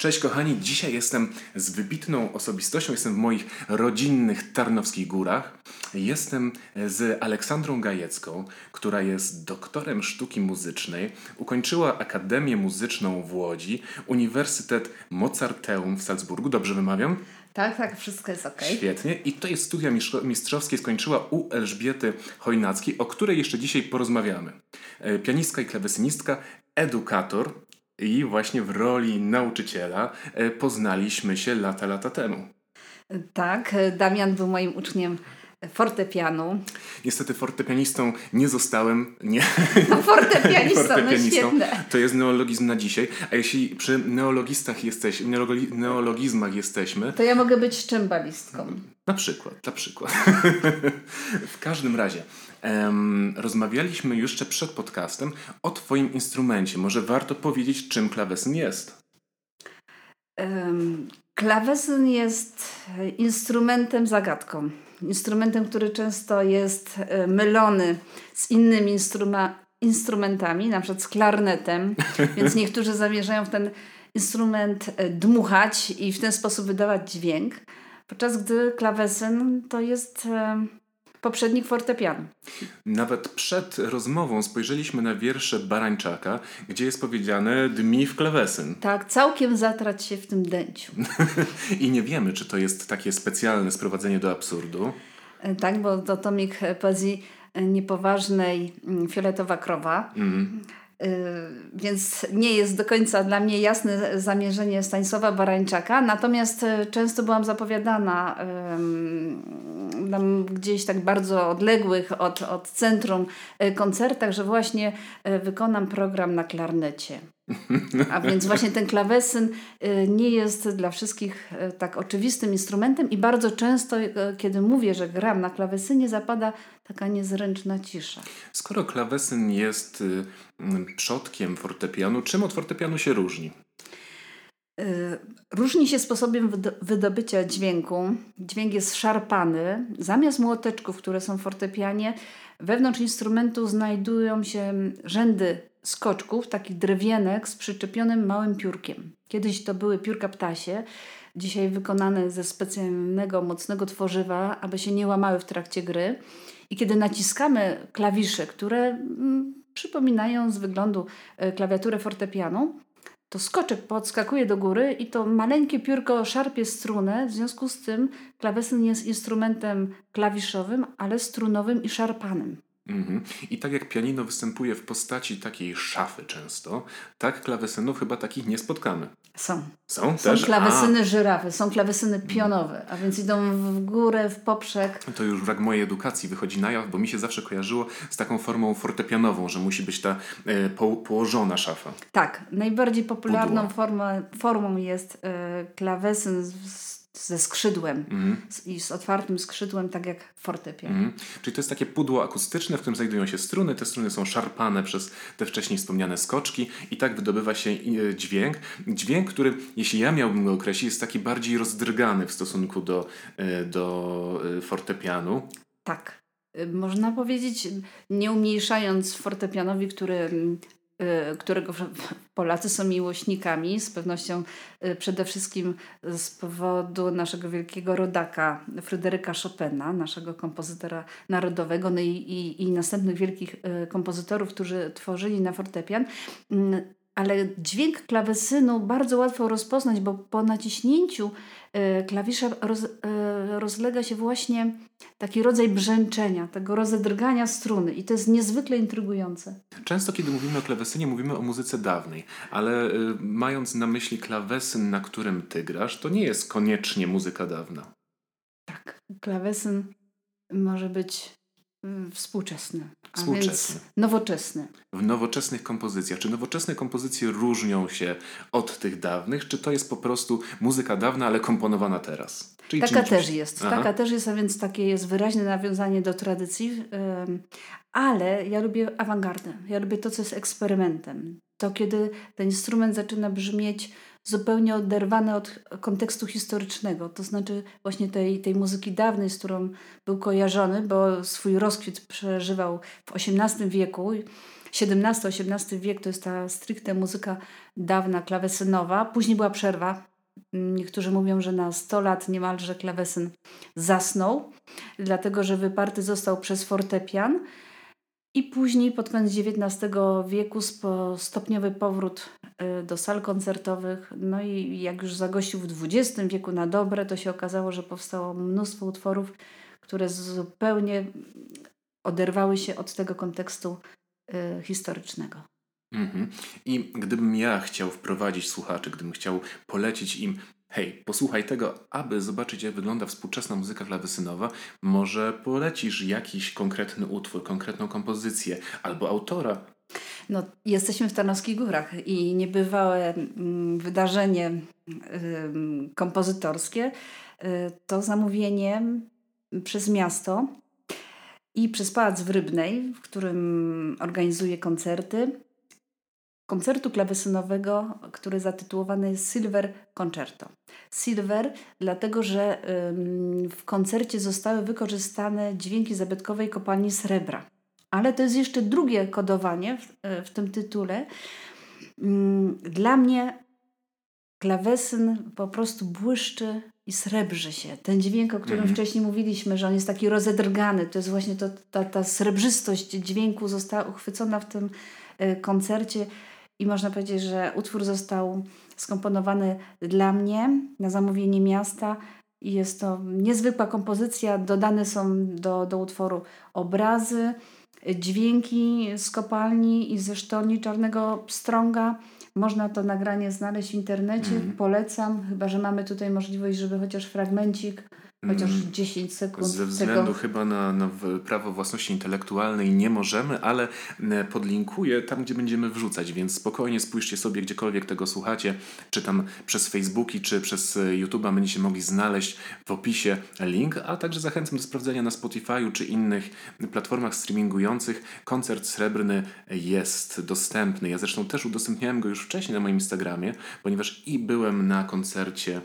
[0.00, 5.58] Cześć kochani, dzisiaj jestem z wybitną osobistością, jestem w moich rodzinnych Tarnowskich Górach.
[5.94, 6.52] Jestem
[6.86, 15.96] z Aleksandrą Gajecką, która jest doktorem sztuki muzycznej, ukończyła Akademię Muzyczną w Łodzi, Uniwersytet Mozarteum
[15.96, 17.16] w Salzburgu, dobrze wymawiam?
[17.52, 18.62] Tak, tak, wszystko jest ok.
[18.76, 19.14] Świetnie.
[19.14, 19.90] I tutaj studia
[20.22, 24.52] mistrzowskie skończyła u Elżbiety Chojnackiej, o której jeszcze dzisiaj porozmawiamy.
[25.00, 26.36] E, pianistka i klawesynistka,
[26.74, 27.52] edukator,
[28.00, 32.48] i właśnie w roli nauczyciela e, poznaliśmy się lata, lata temu.
[33.32, 35.18] Tak, Damian był moim uczniem
[35.68, 36.64] fortepianu.
[37.04, 39.16] Niestety fortepianistą nie zostałem.
[39.22, 39.42] Nie.
[39.88, 41.52] No fortepianistą, no fortepianistą.
[41.58, 43.08] No to jest neologizm na dzisiaj.
[43.32, 45.22] A jeśli przy neologistach jesteś,
[45.72, 47.12] neologizmach jesteśmy...
[47.12, 48.66] To ja mogę być szczębalistką.
[49.06, 50.12] Na przykład, na przykład.
[51.54, 52.22] w każdym razie,
[52.62, 55.32] um, rozmawialiśmy jeszcze przed podcastem
[55.62, 56.78] o Twoim instrumencie.
[56.78, 59.02] Może warto powiedzieć, czym klawesyn jest?
[60.38, 62.68] Um, klawesyn jest
[63.18, 64.70] instrumentem zagadką.
[65.02, 67.98] Instrumentem, który często jest e, mylony
[68.34, 71.94] z innymi instruma instrumentami, na przykład z klarnetem,
[72.36, 73.70] więc niektórzy zamierzają w ten
[74.14, 77.54] instrument e, dmuchać i w ten sposób wydawać dźwięk,
[78.06, 80.66] podczas gdy klawesyn to jest e,
[81.20, 82.24] poprzednik fortepianu.
[82.86, 88.74] Nawet przed rozmową spojrzeliśmy na wiersze Barańczaka, gdzie jest powiedziane dmi w klawesyn.
[88.74, 90.92] Tak, całkiem zatrać się w tym dęciu.
[91.80, 94.92] I nie wiemy, czy to jest takie specjalne sprowadzenie do absurdu.
[95.40, 100.12] E, tak, bo to tomik poezji niepoważnej mm, Fioletowa Krowa.
[100.16, 100.60] Mm.
[101.72, 107.44] Więc nie jest do końca dla mnie jasne zamierzenie Stanisława Barańczaka, natomiast e, często byłam
[107.44, 108.36] zapowiadana
[110.50, 113.26] gdzieś tak bardzo odległych od, od centrum
[113.58, 114.92] e, koncertach, że właśnie
[115.42, 117.18] wykonam program na klarnecie.
[118.10, 119.48] A więc właśnie ten klawesyn
[119.80, 123.96] e, nie jest dla wszystkich tak oczywistym instrumentem i bardzo często,
[124.38, 126.52] kiedy mówię, że gram na klawesynie, zapada
[126.84, 128.20] taka niezręczna cisza.
[128.52, 130.04] Skoro klawesyn jest
[130.96, 133.50] przodkiem fortepianu, czym od fortepianu się różni?
[134.80, 135.18] Y,
[135.50, 136.52] różni się sposobem
[136.82, 138.14] wydobycia dźwięku.
[138.38, 139.86] Dźwięk jest szarpany.
[139.98, 142.14] Zamiast młoteczków, które są w fortepianie,
[142.60, 144.72] wewnątrz instrumentu znajdują się
[145.04, 149.12] rzędy skoczków, takich drewienek z przyczepionym małym piórkiem.
[149.28, 150.82] Kiedyś to były piórka ptasie,
[151.36, 156.18] dzisiaj wykonane ze specjalnego, mocnego tworzywa, aby się nie łamały w trakcie gry.
[156.70, 162.80] I kiedy naciskamy klawisze, które mm, przypominają z wyglądu e, klawiaturę fortepianu,
[163.30, 168.08] to skoczek podskakuje do góry i to maleńkie piórko szarpie strunę, w związku z tym
[168.38, 172.62] klawesyn jest instrumentem klawiszowym, ale strunowym i szarpanym.
[172.90, 173.22] Mhm.
[173.50, 176.84] I tak jak pianino występuje w postaci takiej szafy często,
[177.18, 179.08] tak klawesynów chyba takich nie spotkamy.
[179.36, 179.62] Są.
[179.86, 180.44] Są, są też?
[180.44, 181.04] klawesyny a.
[181.04, 185.04] żyrafy, są klawesyny pionowe, a więc idą w górę, w poprzek.
[185.04, 188.38] To już wrak mojej edukacji wychodzi na jaw, bo mi się zawsze kojarzyło z taką
[188.38, 191.92] formą fortepianową, że musi być ta e, po, położona szafa.
[192.12, 194.04] Tak, najbardziej popularną formą,
[194.38, 198.46] formą jest e, klawesyn z ze skrzydłem mm.
[198.66, 200.92] i z otwartym skrzydłem, tak jak fortepian.
[200.92, 201.12] Mm.
[201.42, 203.74] Czyli to jest takie pudło akustyczne, w którym znajdują się struny.
[203.74, 208.58] Te struny są szarpane przez te wcześniej wspomniane skoczki i tak wydobywa się e, dźwięk.
[208.88, 213.06] Dźwięk, który, jeśli ja miałbym go określić, jest taki bardziej rozdrgany w stosunku do,
[213.36, 215.48] e, do e, fortepianu.
[215.84, 216.20] Tak.
[216.72, 217.68] Można powiedzieć,
[218.10, 220.58] nie umniejszając fortepianowi, który Y,
[221.38, 221.72] którego
[222.34, 224.42] Polacy są miłośnikami, z pewnością
[224.84, 232.08] y, przede wszystkim z powodu naszego wielkiego rodaka Fryderyka Chopina, naszego kompozytora narodowego, no i,
[232.08, 236.04] i, i następnych wielkich y, kompozytorów, którzy tworzyli na fortepian.
[237.14, 241.30] Ale dźwięk klawesynu bardzo łatwo rozpoznać, bo po naciśnięciu
[241.72, 244.74] e, klawisza roz, e, rozlega się właśnie
[245.18, 249.60] taki rodzaj brzęczenia, tego rozedrgania struny i to jest niezwykle intrygujące.
[249.84, 254.90] Często, kiedy mówimy o klawesynie, mówimy o muzyce dawnej, ale y, mając na myśli klawesyn,
[254.90, 257.92] na którym ty grasz, to nie jest koniecznie muzyka dawna.
[258.64, 259.84] Tak, klawesyn
[260.52, 261.39] może być
[262.14, 262.90] Współczesny.
[263.16, 263.80] Współczesny.
[263.96, 264.68] nowoczesny.
[264.92, 266.18] W nowoczesnych kompozycjach.
[266.18, 268.16] Czy nowoczesne kompozycje różnią się
[268.52, 272.56] od tych dawnych, czy to jest po prostu muzyka dawna, ale komponowana teraz?
[272.68, 273.58] Czyli taka też jest.
[273.66, 273.76] Aha.
[273.76, 276.84] Taka też jest, a więc takie jest wyraźne nawiązanie do tradycji,
[277.92, 279.52] ale ja lubię awangardę.
[279.68, 281.38] Ja lubię to, co jest eksperymentem.
[281.60, 283.92] To, kiedy ten instrument zaczyna brzmieć
[284.24, 289.68] zupełnie oderwane od kontekstu historycznego, to znaczy właśnie tej, tej muzyki dawnej, z którą
[290.06, 294.12] był kojarzony, bo swój rozkwit przeżywał w XVIII wieku
[294.72, 297.36] XVII-XVIII wiek to jest ta stricte muzyka
[297.76, 299.04] dawna, klawesynowa.
[299.04, 300.10] Później była przerwa.
[300.52, 303.30] Niektórzy mówią, że na 100 lat niemalże klawesyn
[303.76, 304.52] zasnął,
[304.98, 307.46] dlatego że wyparty został przez fortepian.
[308.34, 309.92] I później pod koniec XIX
[310.28, 310.60] wieku
[311.16, 312.28] stopniowy powrót
[312.84, 314.12] do sal koncertowych.
[314.16, 318.34] No i jak już zagościł w XX wieku na dobre, to się okazało, że powstało
[318.34, 319.32] mnóstwo utworów,
[319.80, 321.04] które zupełnie
[322.04, 323.76] oderwały się od tego kontekstu
[324.34, 325.42] y, historycznego.
[325.92, 326.30] Mhm.
[326.64, 332.62] I gdybym ja chciał wprowadzić słuchaczy, gdybym chciał polecić im hej, posłuchaj tego, aby zobaczyć,
[332.62, 334.50] jak wygląda współczesna muzyka klawesynowa,
[334.82, 339.64] może polecisz jakiś konkretny utwór, konkretną kompozycję albo autora.
[340.28, 344.50] No, jesteśmy w Tarnowskich Górach i niebywałe mm, wydarzenie
[344.88, 346.92] y, kompozytorskie
[347.44, 347.46] y,
[347.86, 348.82] to zamówienie
[349.64, 350.46] przez miasto
[351.54, 355.40] i przez Pałac w Rybnej, w którym organizuje koncerty
[356.50, 360.48] koncertu klawesynowego, który zatytułowany jest Silver Concerto.
[360.94, 362.62] Silver, dlatego że
[363.50, 367.46] w koncercie zostały wykorzystane dźwięki zabytkowej kopalni srebra.
[367.90, 371.06] Ale to jest jeszcze drugie kodowanie w, e, w tym tytule.
[372.62, 373.44] Dla mnie
[374.38, 377.76] klawesyn po prostu błyszczy i srebrzy się.
[377.76, 378.74] Ten dźwięk, o którym mm.
[378.74, 383.48] wcześniej mówiliśmy, że on jest taki rozedrgany, to jest właśnie to, ta, ta srebrzystość dźwięku
[383.48, 384.70] została uchwycona w tym
[385.18, 386.06] e, koncercie
[386.58, 388.44] i można powiedzieć, że utwór został
[388.76, 391.96] skomponowany dla mnie na zamówienie miasta.
[392.42, 394.38] I jest to niezwykła kompozycja.
[394.38, 396.22] Dodane są do, do utworu
[396.54, 397.34] obrazy,
[397.86, 401.98] dźwięki z kopalni i ze sztolni Czarnego Pstrąga.
[402.34, 404.30] Można to nagranie znaleźć w internecie.
[404.30, 404.52] Mm.
[404.52, 407.82] Polecam, chyba że mamy tutaj możliwość, żeby chociaż fragmencik
[408.26, 409.46] Chociaż 10 mm, sekund.
[409.46, 410.14] Ze względu tego...
[410.14, 410.90] chyba na, na
[411.26, 413.68] prawo własności intelektualnej nie możemy, ale
[414.10, 418.54] e, podlinkuję tam, gdzie będziemy wrzucać, więc spokojnie spójrzcie sobie, gdziekolwiek tego słuchacie,
[418.90, 422.36] czy tam przez Facebooki, czy przez e, YouTube'a będziecie mogli znaleźć
[422.66, 426.30] w opisie link, a także zachęcam do sprawdzenia na Spotify'u czy innych
[426.72, 428.02] platformach streamingujących.
[428.24, 430.88] Koncert srebrny jest dostępny.
[430.88, 435.60] Ja zresztą też udostępniałem go już wcześniej na moim Instagramie, ponieważ i byłem na koncercie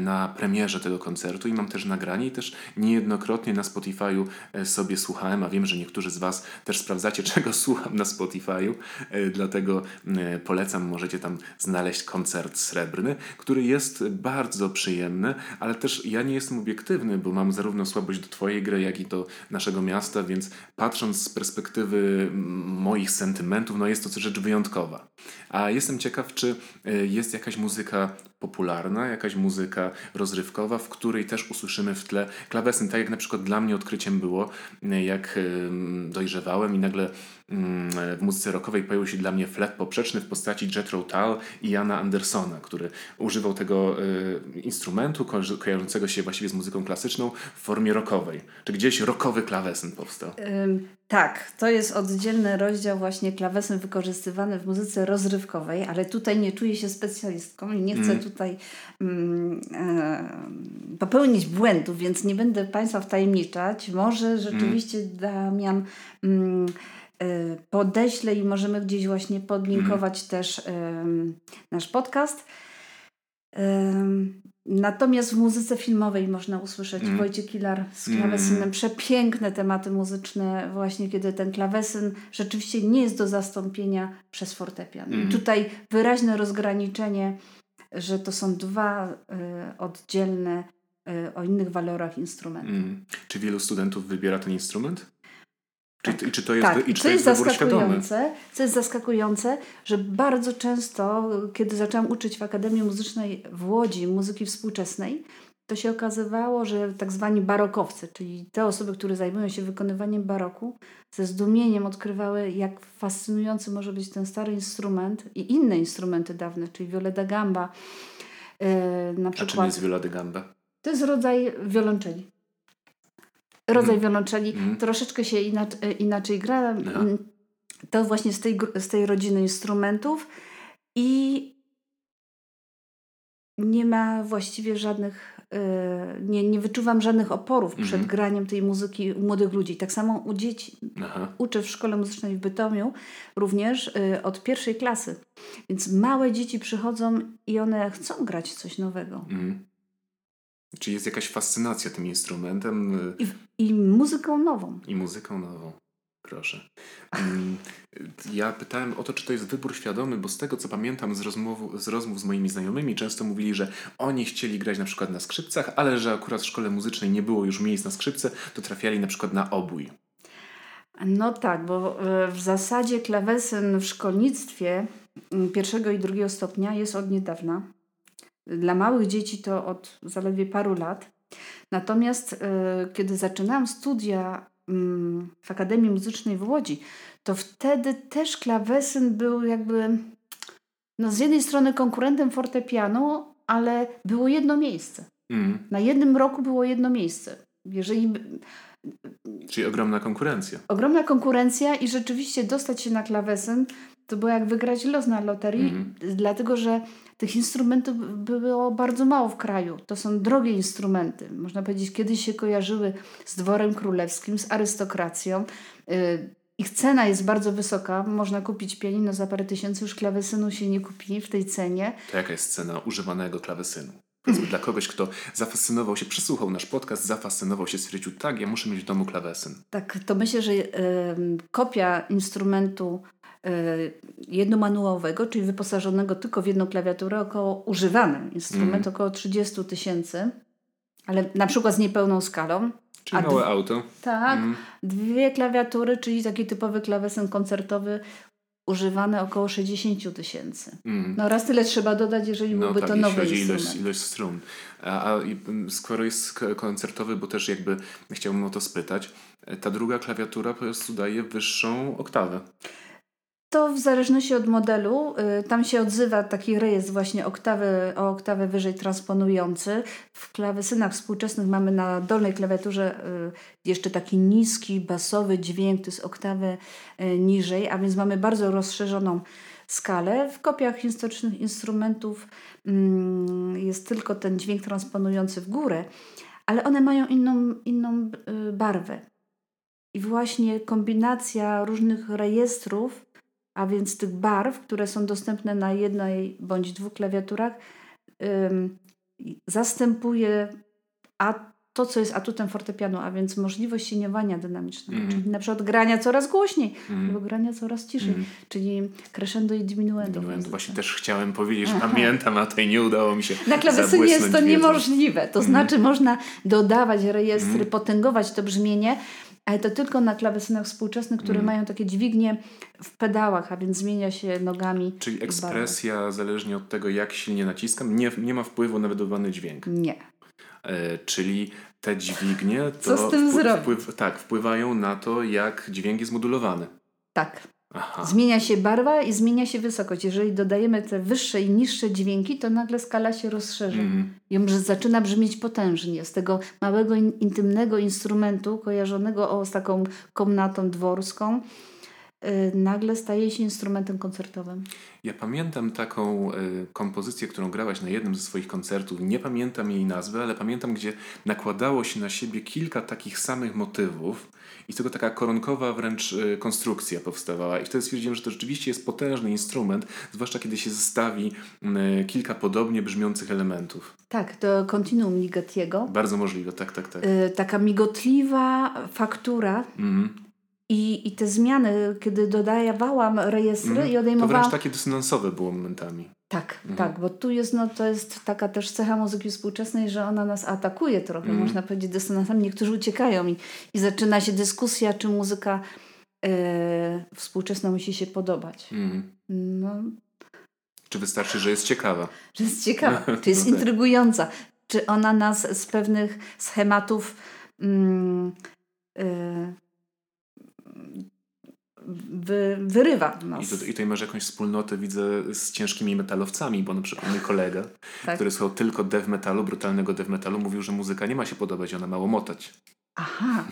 [0.00, 4.96] na premierze tego koncertu i mam też nagranie i też niejednokrotnie na Spotify'u e, sobie
[4.96, 8.74] słuchałem, a wiem, że niektórzy z Was też sprawdzacie, czego słucham na Spotify'u,
[9.10, 9.82] e, dlatego
[10.44, 16.58] polecam, możecie tam znaleźć koncert srebrny, który jest bardzo przyjemny, ale też ja nie jestem
[16.58, 21.22] obiektywny, bo mam zarówno słabość do Twojej gry, jak i do naszego miasta, więc patrząc
[21.22, 22.30] z perspektywy
[22.64, 25.08] moich sentymentów, no jest to rzecz wyjątkowa.
[25.48, 26.56] A jestem ciekaw, czy
[27.08, 32.88] jest jakaś muzyka popularna, jakaś muzyka rozrywkowa, w której też usłyszymy w tle klawesyn.
[32.88, 34.50] Tak jak na przykład dla mnie odkryciem było,
[35.04, 35.38] jak
[36.08, 37.10] dojrzewałem i nagle
[38.18, 42.00] w muzyce rockowej pojawił się dla mnie flet poprzeczny w postaci Jethro Tull i Jana
[42.00, 47.92] Andersona, który używał tego y, instrumentu ko kojarzącego się właściwie z muzyką klasyczną w formie
[47.92, 48.40] rockowej.
[48.64, 50.30] Czy gdzieś rockowy klawesyn powstał?
[50.64, 56.52] Ym, tak, to jest oddzielny rozdział właśnie klawesyn wykorzystywany w muzyce rozrywkowej, ale tutaj nie
[56.52, 58.18] czuję się specjalistką i nie chcę mm.
[58.18, 58.56] tutaj
[59.00, 63.88] mm, e, popełnić błędów, więc nie będę Państwa wtajemniczać.
[63.88, 65.16] Może rzeczywiście mm.
[65.16, 65.84] Damian
[66.22, 66.66] mm,
[67.70, 70.28] podeślę i możemy gdzieś właśnie podlinkować mm.
[70.28, 70.62] też
[71.70, 72.44] nasz podcast.
[74.66, 77.18] Natomiast w muzyce filmowej można usłyszeć mm.
[77.18, 78.56] Wojciech Kilar z klawesynem.
[78.56, 78.70] Mm.
[78.70, 85.12] Przepiękne tematy muzyczne, właśnie kiedy ten klawesyn rzeczywiście nie jest do zastąpienia przez fortepian.
[85.12, 85.28] Mm.
[85.28, 87.38] Tutaj wyraźne rozgraniczenie,
[87.92, 90.64] że to są dwa y, oddzielne,
[91.08, 92.68] y, o innych walorach instrumenty.
[92.68, 93.04] Mm.
[93.28, 95.06] Czy wielu studentów wybiera ten instrument?
[96.02, 96.88] Czy, czy to jest, tak.
[96.88, 102.38] i czy to jest, jest zaskakujące, co jest zaskakujące, że bardzo często, kiedy zaczęłam uczyć
[102.38, 105.24] w Akademii Muzycznej w Łodzi muzyki współczesnej,
[105.66, 110.78] to się okazywało, że tak zwani barokowcy, czyli te osoby, które zajmują się wykonywaniem baroku,
[111.10, 116.88] ze zdumieniem odkrywały, jak fascynujący może być ten stary instrument i inne instrumenty dawne, czyli
[116.88, 117.72] viola da gamba.
[118.60, 118.68] Yy,
[119.18, 120.54] na przykład, A czym jest viola da gamba?
[120.82, 122.30] To jest rodzaj wiolonczeli
[123.72, 124.00] rodzaj mm.
[124.00, 124.76] wiolonczeli mm.
[124.76, 126.74] troszeczkę się inaczej, inaczej gra.
[126.74, 127.00] No.
[127.90, 130.26] To właśnie z tej, z tej rodziny instrumentów
[130.96, 131.60] i
[133.58, 135.58] nie ma właściwie żadnych, yy,
[136.20, 137.86] nie, nie wyczuwam żadnych oporów mm.
[137.86, 139.76] przed graniem tej muzyki u młodych ludzi.
[139.76, 140.78] Tak samo u dzieci.
[141.04, 141.32] Aha.
[141.38, 142.92] Uczę w szkole muzycznej w Bytomiu
[143.36, 145.20] również yy, od pierwszej klasy.
[145.68, 149.24] Więc małe dzieci przychodzą i one chcą grać coś nowego.
[149.30, 149.69] Mm.
[150.78, 152.98] Czy jest jakaś fascynacja tym instrumentem?
[153.18, 153.26] I,
[153.58, 154.80] I, muzyką nową.
[154.88, 155.72] I muzyką nową.
[156.22, 156.68] Proszę.
[157.12, 157.56] Mm,
[158.32, 161.20] ja pytałem o to, czy to jest wybór świadomy, bo z tego co pamiętam z,
[161.20, 165.20] rozmów, z rozmów z moimi znajomymi, często mówili, że oni chcieli grać na przykład na
[165.20, 169.00] skrzypcach, ale że akurat w szkole muzycznej nie było już miejsc na skrzypce, to trafiali
[169.00, 169.90] na przykład na obój.
[171.06, 174.86] No tak, bo e, w zasadzie klawesyn w szkolnictwie
[175.32, 177.62] mm, pierwszego i drugiego stopnia jest od niedawna.
[178.46, 181.10] Dla małych dzieci to od zaledwie paru lat.
[181.72, 186.80] Natomiast e, kiedy zaczynałam studia mm, w Akademii Muzycznej w Łodzi,
[187.22, 189.98] to wtedy też klawesyn był jakby
[190.98, 195.04] no z jednej strony konkurentem fortepianu, ale było jedno miejsce.
[195.30, 195.58] Mm.
[195.70, 197.36] Na jednym roku było jedno miejsce.
[197.64, 198.12] Jeżeli
[199.50, 200.58] Czyli ogromna konkurencja.
[200.68, 203.66] Ogromna konkurencja i rzeczywiście dostać się na klawesyn
[204.10, 205.94] to było jak wygrać los na loterii, mm.
[206.00, 206.80] dlatego że
[207.16, 209.78] tych instrumentów było bardzo mało w kraju.
[209.86, 211.30] To są drogie instrumenty.
[211.30, 212.92] Można powiedzieć, kiedyś się kojarzyły
[213.24, 215.44] z dworem królewskim, z arystokracją.
[215.90, 218.02] Y, ich cena jest bardzo wysoka.
[218.02, 221.92] Można kupić pianino za parę tysięcy, już klawesynu się nie kupi w tej cenie.
[222.10, 223.92] To jaka jest cena używanego klawesynu?
[224.22, 228.70] Powiedzmy dla kogoś, kto zafascynował się, przesłuchał nasz podcast, zafascynował się, stwierdził, tak, ja muszę
[228.70, 229.54] mieć w domu klawesyn.
[229.70, 230.66] Tak, to myślę, że y,
[231.50, 233.02] kopia instrumentu
[233.46, 233.92] y,
[234.28, 238.94] jednomanuałowego, czyli wyposażonego tylko w jedną klawiaturę, około używany instrument, mm.
[238.94, 240.30] około 30 tysięcy,
[241.06, 242.70] ale na przykład z niepełną skalą.
[243.04, 243.82] Czyli małe auto.
[244.02, 244.38] Tak.
[244.38, 244.56] Mm.
[244.82, 248.00] Dwie klawiatury, czyli taki typowy klawesyn koncertowy
[248.66, 250.76] używane około 60 tysięcy.
[250.84, 251.14] Mm.
[251.18, 253.60] No raz tyle trzeba dodać, jeżeli no, byłby tak, to nowy instrument.
[253.62, 254.40] ilość, ilość strun.
[254.82, 255.20] A, a
[255.68, 257.76] skoro jest koncertowy, bo też jakby
[258.12, 259.12] chciałbym o to spytać,
[259.60, 262.40] ta druga klawiatura po prostu daje wyższą oktawę.
[263.52, 268.46] To w zależności od modelu, y, tam się odzywa taki rejestr właśnie oktawy, o oktawę
[268.46, 269.82] wyżej transponujący.
[270.12, 273.32] W klawesynach współczesnych mamy na dolnej klawiaturze y,
[273.64, 276.56] jeszcze taki niski, basowy dźwięk, to jest oktawę
[277.00, 279.20] y, niżej, a więc mamy bardzo rozszerzoną
[279.66, 280.30] skalę.
[280.30, 282.28] W kopiach historycznych instrumentów
[282.66, 285.84] mm, jest tylko ten dźwięk transponujący w górę,
[286.46, 288.10] ale one mają inną, inną
[288.52, 289.00] barwę.
[289.94, 293.09] I właśnie kombinacja różnych rejestrów
[293.54, 297.52] a więc tych barw, które są dostępne na jednej bądź dwóch klawiaturach,
[299.46, 300.48] zastępuje
[301.18, 305.12] a to, co jest atutem fortepianu, a więc możliwość sieniowania dynamicznego, mm.
[305.12, 307.06] czyli na przykład grania coraz głośniej mm.
[307.06, 308.24] albo grania coraz ciszej, mm.
[308.48, 310.20] czyli crescendo i diminuendo.
[310.20, 310.50] diminuendo.
[310.50, 314.32] Właśnie też chciałem powiedzieć, że pamiętam, a tutaj nie udało mi się Na klawesynie jest
[314.32, 315.50] to niemożliwe, to mm.
[315.50, 317.66] znaczy można dodawać rejestry, mm.
[317.66, 318.96] potęgować to brzmienie,
[319.44, 321.46] ale to tylko na klawesynach współczesnych, które mm.
[321.46, 322.42] mają takie dźwignie
[322.82, 324.92] w pedałach, a więc zmienia się nogami.
[324.98, 329.66] Czyli ekspresja, zależnie od tego, jak silnie naciskam, nie, nie ma wpływu na wydobywany dźwięk.
[329.66, 329.94] Nie.
[330.62, 335.70] E, czyli te dźwignie to Co z tym wpływ, wpływ, tak, wpływają na to, jak
[335.70, 336.66] dźwięk jest modulowany.
[337.12, 337.48] Tak.
[337.74, 338.04] Aha.
[338.04, 340.04] Zmienia się barwa i zmienia się wysokość.
[340.04, 343.80] Jeżeli dodajemy te wyższe i niższe dźwięki, to nagle skala się rozszerza.
[343.80, 344.14] Mm.
[344.30, 346.04] I on zaczyna brzmieć potężnie.
[346.04, 351.40] Z tego małego, intymnego instrumentu, kojarzonego o, z taką komnatą dworską,
[352.54, 354.64] nagle staje się instrumentem koncertowym.
[355.04, 359.00] Ja pamiętam taką y, kompozycję, którą grałaś na jednym ze swoich koncertów.
[359.00, 360.92] Nie pamiętam jej nazwy, ale pamiętam, gdzie
[361.26, 364.28] nakładało się na siebie kilka takich samych motywów
[364.68, 367.58] i tego taka koronkowa wręcz y, konstrukcja powstawała.
[367.58, 371.32] I wtedy stwierdziłem, że to rzeczywiście jest potężny instrument, zwłaszcza kiedy się zestawi
[372.00, 373.96] y, kilka podobnie brzmiących elementów.
[374.08, 375.88] Tak, to Continuum Ligetiego.
[375.92, 377.04] Bardzo możliwe, tak, tak, tak.
[377.04, 379.64] Y, taka migotliwa faktura.
[379.78, 380.29] Mm
[380.70, 383.88] i, I te zmiany, kiedy dodawałam rejestry mm.
[383.88, 384.42] i odejmowałam...
[384.42, 386.08] To wręcz takie dysonansowe było momentami.
[386.28, 386.76] Tak, mm.
[386.76, 390.48] tak, bo tu jest, no to jest taka też cecha muzyki współczesnej, że ona nas
[390.48, 391.40] atakuje trochę, mm.
[391.40, 392.42] można powiedzieć, dysonansami.
[392.42, 393.36] Niektórzy uciekają i,
[393.74, 395.62] i zaczyna się dyskusja, czy muzyka
[396.24, 398.68] e, współczesna musi się podobać.
[398.72, 399.02] Mm.
[399.28, 399.74] No.
[400.88, 402.08] Czy wystarczy, że jest ciekawa?
[402.34, 403.58] Że jest ciekawa, czy jest no tak.
[403.60, 404.28] intrygująca,
[404.66, 407.16] czy ona nas z pewnych schematów...
[408.98, 409.52] E,
[412.10, 413.52] wy, wyrywa nas.
[413.52, 417.20] I, to, I tutaj masz jakąś wspólnotę, widzę, z ciężkimi metalowcami, bo na przykład mój
[417.20, 417.62] kolega,
[418.06, 418.14] tak.
[418.14, 421.74] który słuchał tylko dev metalu, brutalnego dev metalu, mówił, że muzyka nie ma się podobać,
[421.74, 422.54] ona mało motać.
[423.02, 423.44] Aha,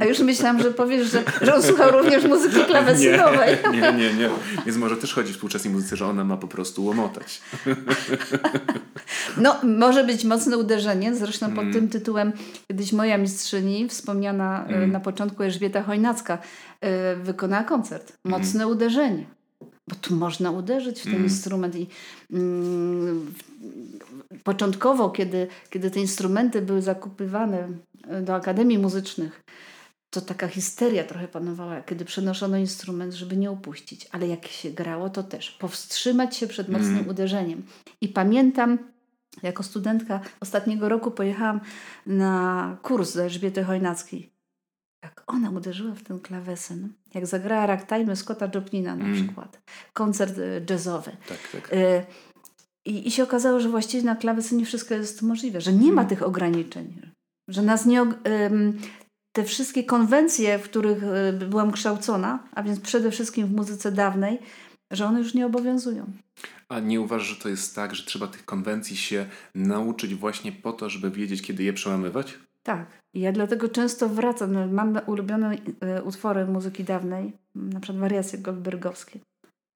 [0.00, 3.56] a już myślałam, że powiesz, że, że on słuchał również muzyki klawesynowej.
[3.72, 4.30] Nie, nie, nie, nie.
[4.66, 7.40] Więc może też chodzi w współczesnej muzyce, że ona ma po prostu łomotać.
[9.36, 11.14] No, może być mocne uderzenie.
[11.14, 11.72] Zresztą pod mm.
[11.72, 12.32] tym tytułem
[12.68, 14.92] kiedyś moja mistrzyni, wspomniana mm.
[14.92, 16.38] na początku Elżbieta Chojnacka,
[16.80, 18.18] e, wykonała koncert.
[18.24, 18.76] Mocne mm.
[18.76, 19.26] uderzenie.
[19.88, 21.24] Bo tu można uderzyć w ten mm.
[21.24, 21.76] instrument.
[21.76, 21.86] I,
[22.32, 23.32] mm,
[24.44, 27.68] początkowo, kiedy, kiedy te instrumenty były zakupywane
[28.22, 29.40] do akademii muzycznych,
[30.10, 34.08] to taka histeria trochę panowała, kiedy przenoszono instrument, żeby nie upuścić.
[34.12, 37.08] Ale jak się grało, to też powstrzymać się przed mocnym Mhm.
[37.08, 37.62] uderzeniem.
[38.00, 38.78] I pamiętam,
[39.42, 41.60] jako studentka ostatniego roku pojechałam
[42.06, 44.30] na kurs do Elżbiety Chojnackiej.
[45.04, 49.24] Jak ona uderzyła w ten klawesyn, jak zagrała ragtime Scotta Joplina na Mm.
[49.24, 49.58] przykład,
[49.92, 51.10] koncert y, jazzowy.
[51.28, 51.72] Tak, tak.
[51.72, 52.04] Y,
[52.86, 56.08] I, I się okazało, że właściwie na klawesynie wszystko jest możliwe, że nie ma Mm.
[56.08, 57.00] tych ograniczeń,
[57.48, 58.06] że nas nie.
[59.32, 64.38] te wszystkie konwencje, w których y, byłam kształcona, a więc przede wszystkim w muzyce dawnej,
[64.90, 66.06] że one już nie obowiązują.
[66.68, 70.72] A nie uważasz, że to jest tak, że trzeba tych konwencji się nauczyć właśnie po
[70.72, 72.38] to, żeby wiedzieć, kiedy je przełamywać?
[72.62, 72.86] Tak.
[73.14, 74.52] Ja dlatego często wracam.
[74.52, 79.18] No, Mam ulubione y, utwory muzyki dawnej, na przykład wariacje goldbergowskie.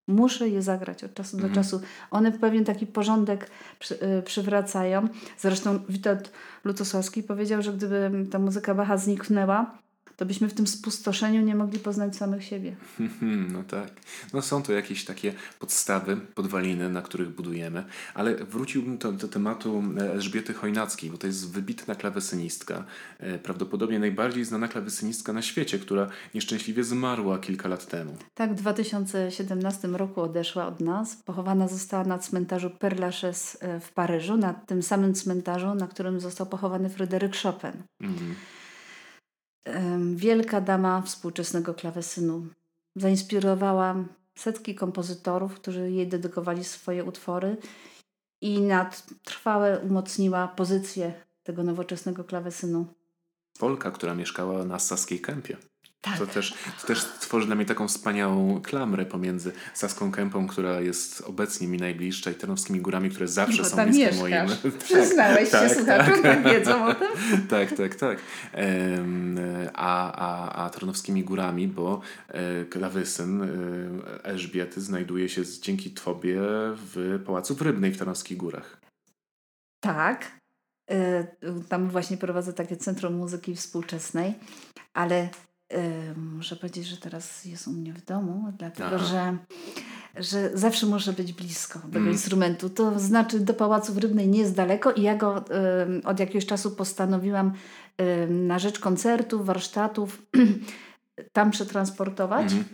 [0.09, 1.53] Muszę je zagrać od czasu Mhm.
[1.53, 1.81] do czasu.
[2.11, 5.09] One pewien taki porządek przy, y, przywracają.
[5.39, 6.33] Zresztą Witold
[6.65, 9.79] Lutosławski powiedział, że gdyby ta muzyka Bacha zniknęła,
[10.23, 12.77] to byśmy w tym spustoszeniu nie mogli poznać samych siebie.
[13.01, 13.91] Mhm, No tak.
[14.33, 19.85] No są to jakieś takie podstawy, podwaliny, na których budujemy, ale wróciłbym do, do tematu
[19.99, 22.85] e, Elżbiety Chojnackiej, bo to jest wybitna klawesynistka,
[23.19, 28.17] e, prawdopodobnie najbardziej znana klawesynistka na świecie, która nieszczęśliwie zmarła kilka lat temu.
[28.35, 31.17] Tak, w 2017 roku odeszła od nas.
[31.17, 36.21] Pochowana została na cmentarzu Père Lachaise e, w Paryżu, na tym samym cmentarzu, na którym
[36.21, 37.73] został pochowany Fryderyk Chopin.
[38.01, 38.35] Mhm.
[40.15, 42.47] Wielka dama współczesnego klawesynu.
[42.97, 44.05] Zainspirowała
[44.35, 47.57] setki kompozytorów, którzy jej dedykowali swoje utwory
[48.41, 48.91] i na
[49.25, 52.87] trwałe umocniła pozycję tego nowoczesnego klawesynu.
[53.59, 55.57] Polka, która mieszkała na Saskiej Kępie.
[56.03, 56.19] Tak.
[56.19, 61.21] To też, to też tworzy dla mnie taką wspaniałą klamrę pomiędzy Saską Kępą, która jest
[61.21, 64.65] obecnie mi najbliższa i Tarnowskimi Górami, które zawsze są tam bliskie mieszkasz.
[64.65, 64.79] moim.
[64.79, 66.23] Przyznałeś się, tak, słuchaczom, tak.
[66.23, 67.09] tak wiedzą o tym.
[67.51, 68.19] tak, tak, tak.
[69.75, 76.41] A, a, a Tarnowskimi Górami, bo e, klawesyn e, Elżbiety znajduje się dzięki Tobie
[76.77, 78.81] w Pałacu Rybnej w Tarnowskich Górach.
[79.81, 80.39] Tak.
[80.91, 81.27] E,
[81.69, 84.35] Tam właśnie prowadzę takie Centrum Muzyki Współczesnej,
[84.95, 85.29] ale
[86.17, 88.99] muszę powiedzieć, że teraz jest u mnie w domu, dlatego Aha.
[89.05, 89.37] że,
[90.23, 92.13] że zawsze muszę być blisko tego Mm.
[92.13, 92.71] instrumentu.
[92.71, 96.47] To znaczy do Pałacu w Rybnej nie jest daleko i ja go e, od jakiegoś
[96.47, 97.53] czasu postanowiłam
[97.99, 100.23] e, na rzecz koncertów, warsztatów
[101.33, 102.65] tam przetransportować, Mhm.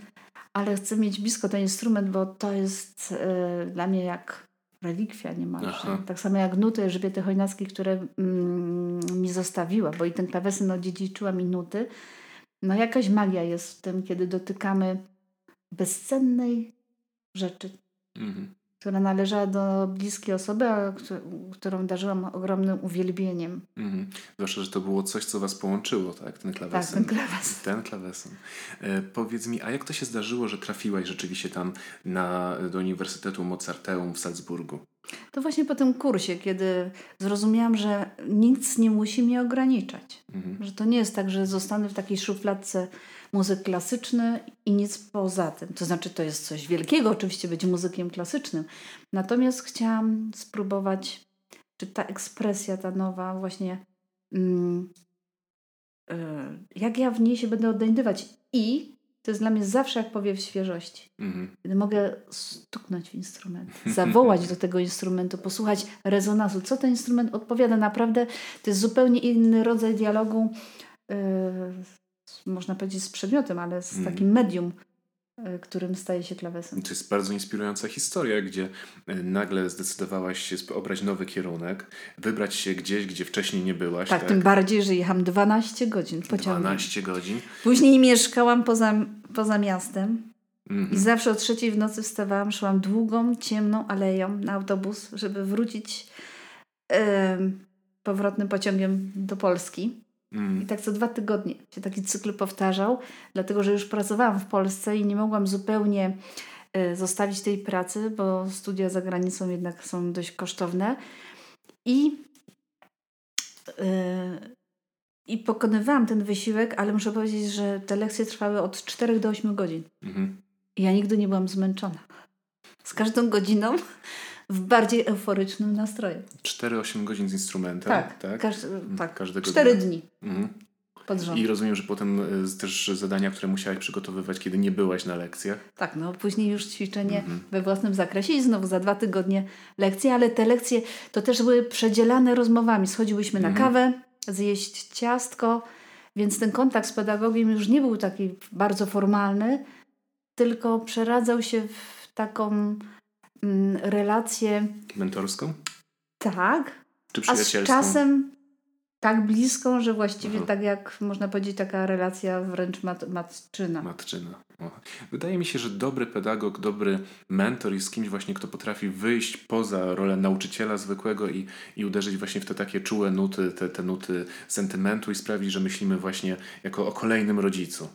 [0.52, 4.46] ale chcę mieć blisko ten instrument, bo to jest e, dla mnie jak
[4.82, 5.68] relikwia niemalże.
[5.70, 5.98] Aha.
[6.06, 11.32] Tak samo jak nuty Elżbiety Chojnackiej, które mm, mi zostawiła, bo i ten klawesyn odziedziczyła
[11.32, 11.86] mi nuty.
[12.62, 15.02] No jakaś magia jest w tym, kiedy dotykamy
[15.72, 16.72] bezcennej
[17.34, 17.70] rzeczy,
[18.16, 18.54] Mhm.
[18.80, 23.60] Która należała do bliskiej osoby, a któ- którą darzyłam ogromnym uwielbieniem.
[23.76, 24.06] Mhm.
[24.36, 26.38] Zwłaszcza, że to było coś, co was połączyło, tak?
[26.38, 26.94] Ten Tak, klawesyn.
[26.94, 27.64] ten klawesyn.
[27.64, 28.32] Ten klawesyn.
[28.80, 31.72] E, powiedz mi, a jak to się zdarzyło, że trafiłaś rzeczywiście tam
[32.04, 34.78] na, do Uniwersytetu Mozarteum w Salzburgu?
[35.32, 40.22] To właśnie po tym kursie, kiedy zrozumiałam, że nic nie musi mnie ograniczać.
[40.34, 40.56] Mhm.
[40.64, 42.88] Że to nie jest tak, że zostanę w takiej szufladce
[43.32, 45.68] muzyk klasyczny i nic poza tym.
[45.68, 48.64] To znaczy, to jest coś wielkiego, oczywiście, być muzykiem klasycznym.
[49.12, 51.28] Natomiast chciałam spróbować,
[51.76, 53.86] czy ta ekspresja, ta nowa, właśnie,
[54.32, 54.92] mm,
[56.10, 56.14] y,
[56.76, 58.28] jak ja w niej się będę odnajdywać.
[58.52, 61.10] I to jest dla mnie zawsze jak powiew świeżości.
[61.18, 61.56] Mhm.
[61.62, 67.76] Kiedy mogę stuknąć w instrument, zawołać do tego instrumentu, posłuchać rezonansu, co ten instrument odpowiada.
[67.76, 68.26] Naprawdę
[68.62, 70.52] to jest zupełnie inny rodzaj dialogu,
[71.08, 71.16] yy,
[72.48, 74.14] można powiedzieć z przedmiotem, ale z Mhm.
[74.14, 74.72] takim medium,
[75.38, 76.82] yy, którym staje się klawesyn.
[76.82, 78.68] To jest bardzo inspirująca historia, gdzie
[79.06, 81.86] e, nagle zdecydowałaś się obrać nowy kierunek,
[82.18, 84.08] wybrać się gdzieś, gdzie wcześniej nie byłaś.
[84.08, 86.62] Tak, tym bardziej, że jechałam 12 godzin pociągiem.
[86.62, 87.40] 12 godzin.
[87.64, 88.94] Później mieszkałam poza,
[89.34, 90.22] poza miastem
[90.70, 90.98] i Mhm.
[90.98, 96.06] zawsze o trzeciej w nocy wstawałam, szłam długą, ciemną aleją na autobus, żeby wrócić
[96.88, 97.58] em,
[98.02, 100.00] powrotnym pociągiem do Polski.
[100.32, 100.66] I Mhm.
[100.66, 102.98] tak co dwa tygodnie się taki cykl powtarzał,
[103.34, 106.16] dlatego że już pracowałam w Polsce i nie mogłam zupełnie
[106.72, 110.96] e, zostawić tej pracy, bo studia za granicą jednak są dość kosztowne.
[111.84, 112.16] I,
[113.78, 114.38] e,
[115.26, 119.54] i pokonywałam ten wysiłek, ale muszę powiedzieć, że te lekcje trwały od 4 do 8
[119.54, 119.82] godzin.
[120.02, 120.36] Mhm.
[120.76, 121.98] I ja nigdy nie byłam zmęczona.
[122.84, 123.76] Z każdą godziną
[124.50, 126.16] w bardziej euforycznym nastroju.
[126.42, 127.92] 4-8 godzin z instrumentem.
[127.92, 128.40] Tak, tak?
[128.40, 128.96] każ, Mhm.
[128.96, 129.14] tak.
[129.14, 129.86] Każdego Cztery dnia.
[129.86, 130.48] dni Mhm.
[131.36, 135.58] I rozumiem, że potem e, też zadania, które musiałaś przygotowywać, kiedy nie byłaś na lekcjach.
[135.76, 137.40] Tak, no później już ćwiczenie Mhm.
[137.50, 139.44] we własnym zakresie i znowu za dwa tygodnie
[139.78, 140.82] lekcje, ale te lekcje
[141.12, 142.86] to też były przedzielane rozmowami.
[142.86, 143.66] Schodziłyśmy na Mhm.
[143.66, 143.92] kawę,
[144.28, 145.62] zjeść ciastko,
[146.16, 149.64] Więc ten kontakt z pedagogiem już nie był taki bardzo formalny,
[150.34, 152.76] tylko przeradzał się w taką
[153.82, 154.66] relację.
[154.96, 155.52] Mentorską?
[156.18, 156.72] Tak.
[157.12, 157.74] Czy a z przyjacielską?
[157.74, 158.38] czasem
[159.00, 160.46] tak bliską, że właściwie Aha.
[160.46, 163.82] tak jak można powiedzieć, taka relacja wręcz mat, matczyna.
[163.82, 164.30] Matczyna.
[164.60, 164.70] O.
[165.10, 166.98] Wydaje mi się, że dobry pedagog, dobry
[167.28, 171.46] mentor jest kimś właśnie, kto potrafi wyjść poza rolę nauczyciela zwykłego i,
[171.76, 175.60] i uderzyć właśnie w te takie czułe nuty, te, te nuty sentymentu i sprawić, że
[175.60, 177.88] myślimy właśnie jako o kolejnym rodzicu.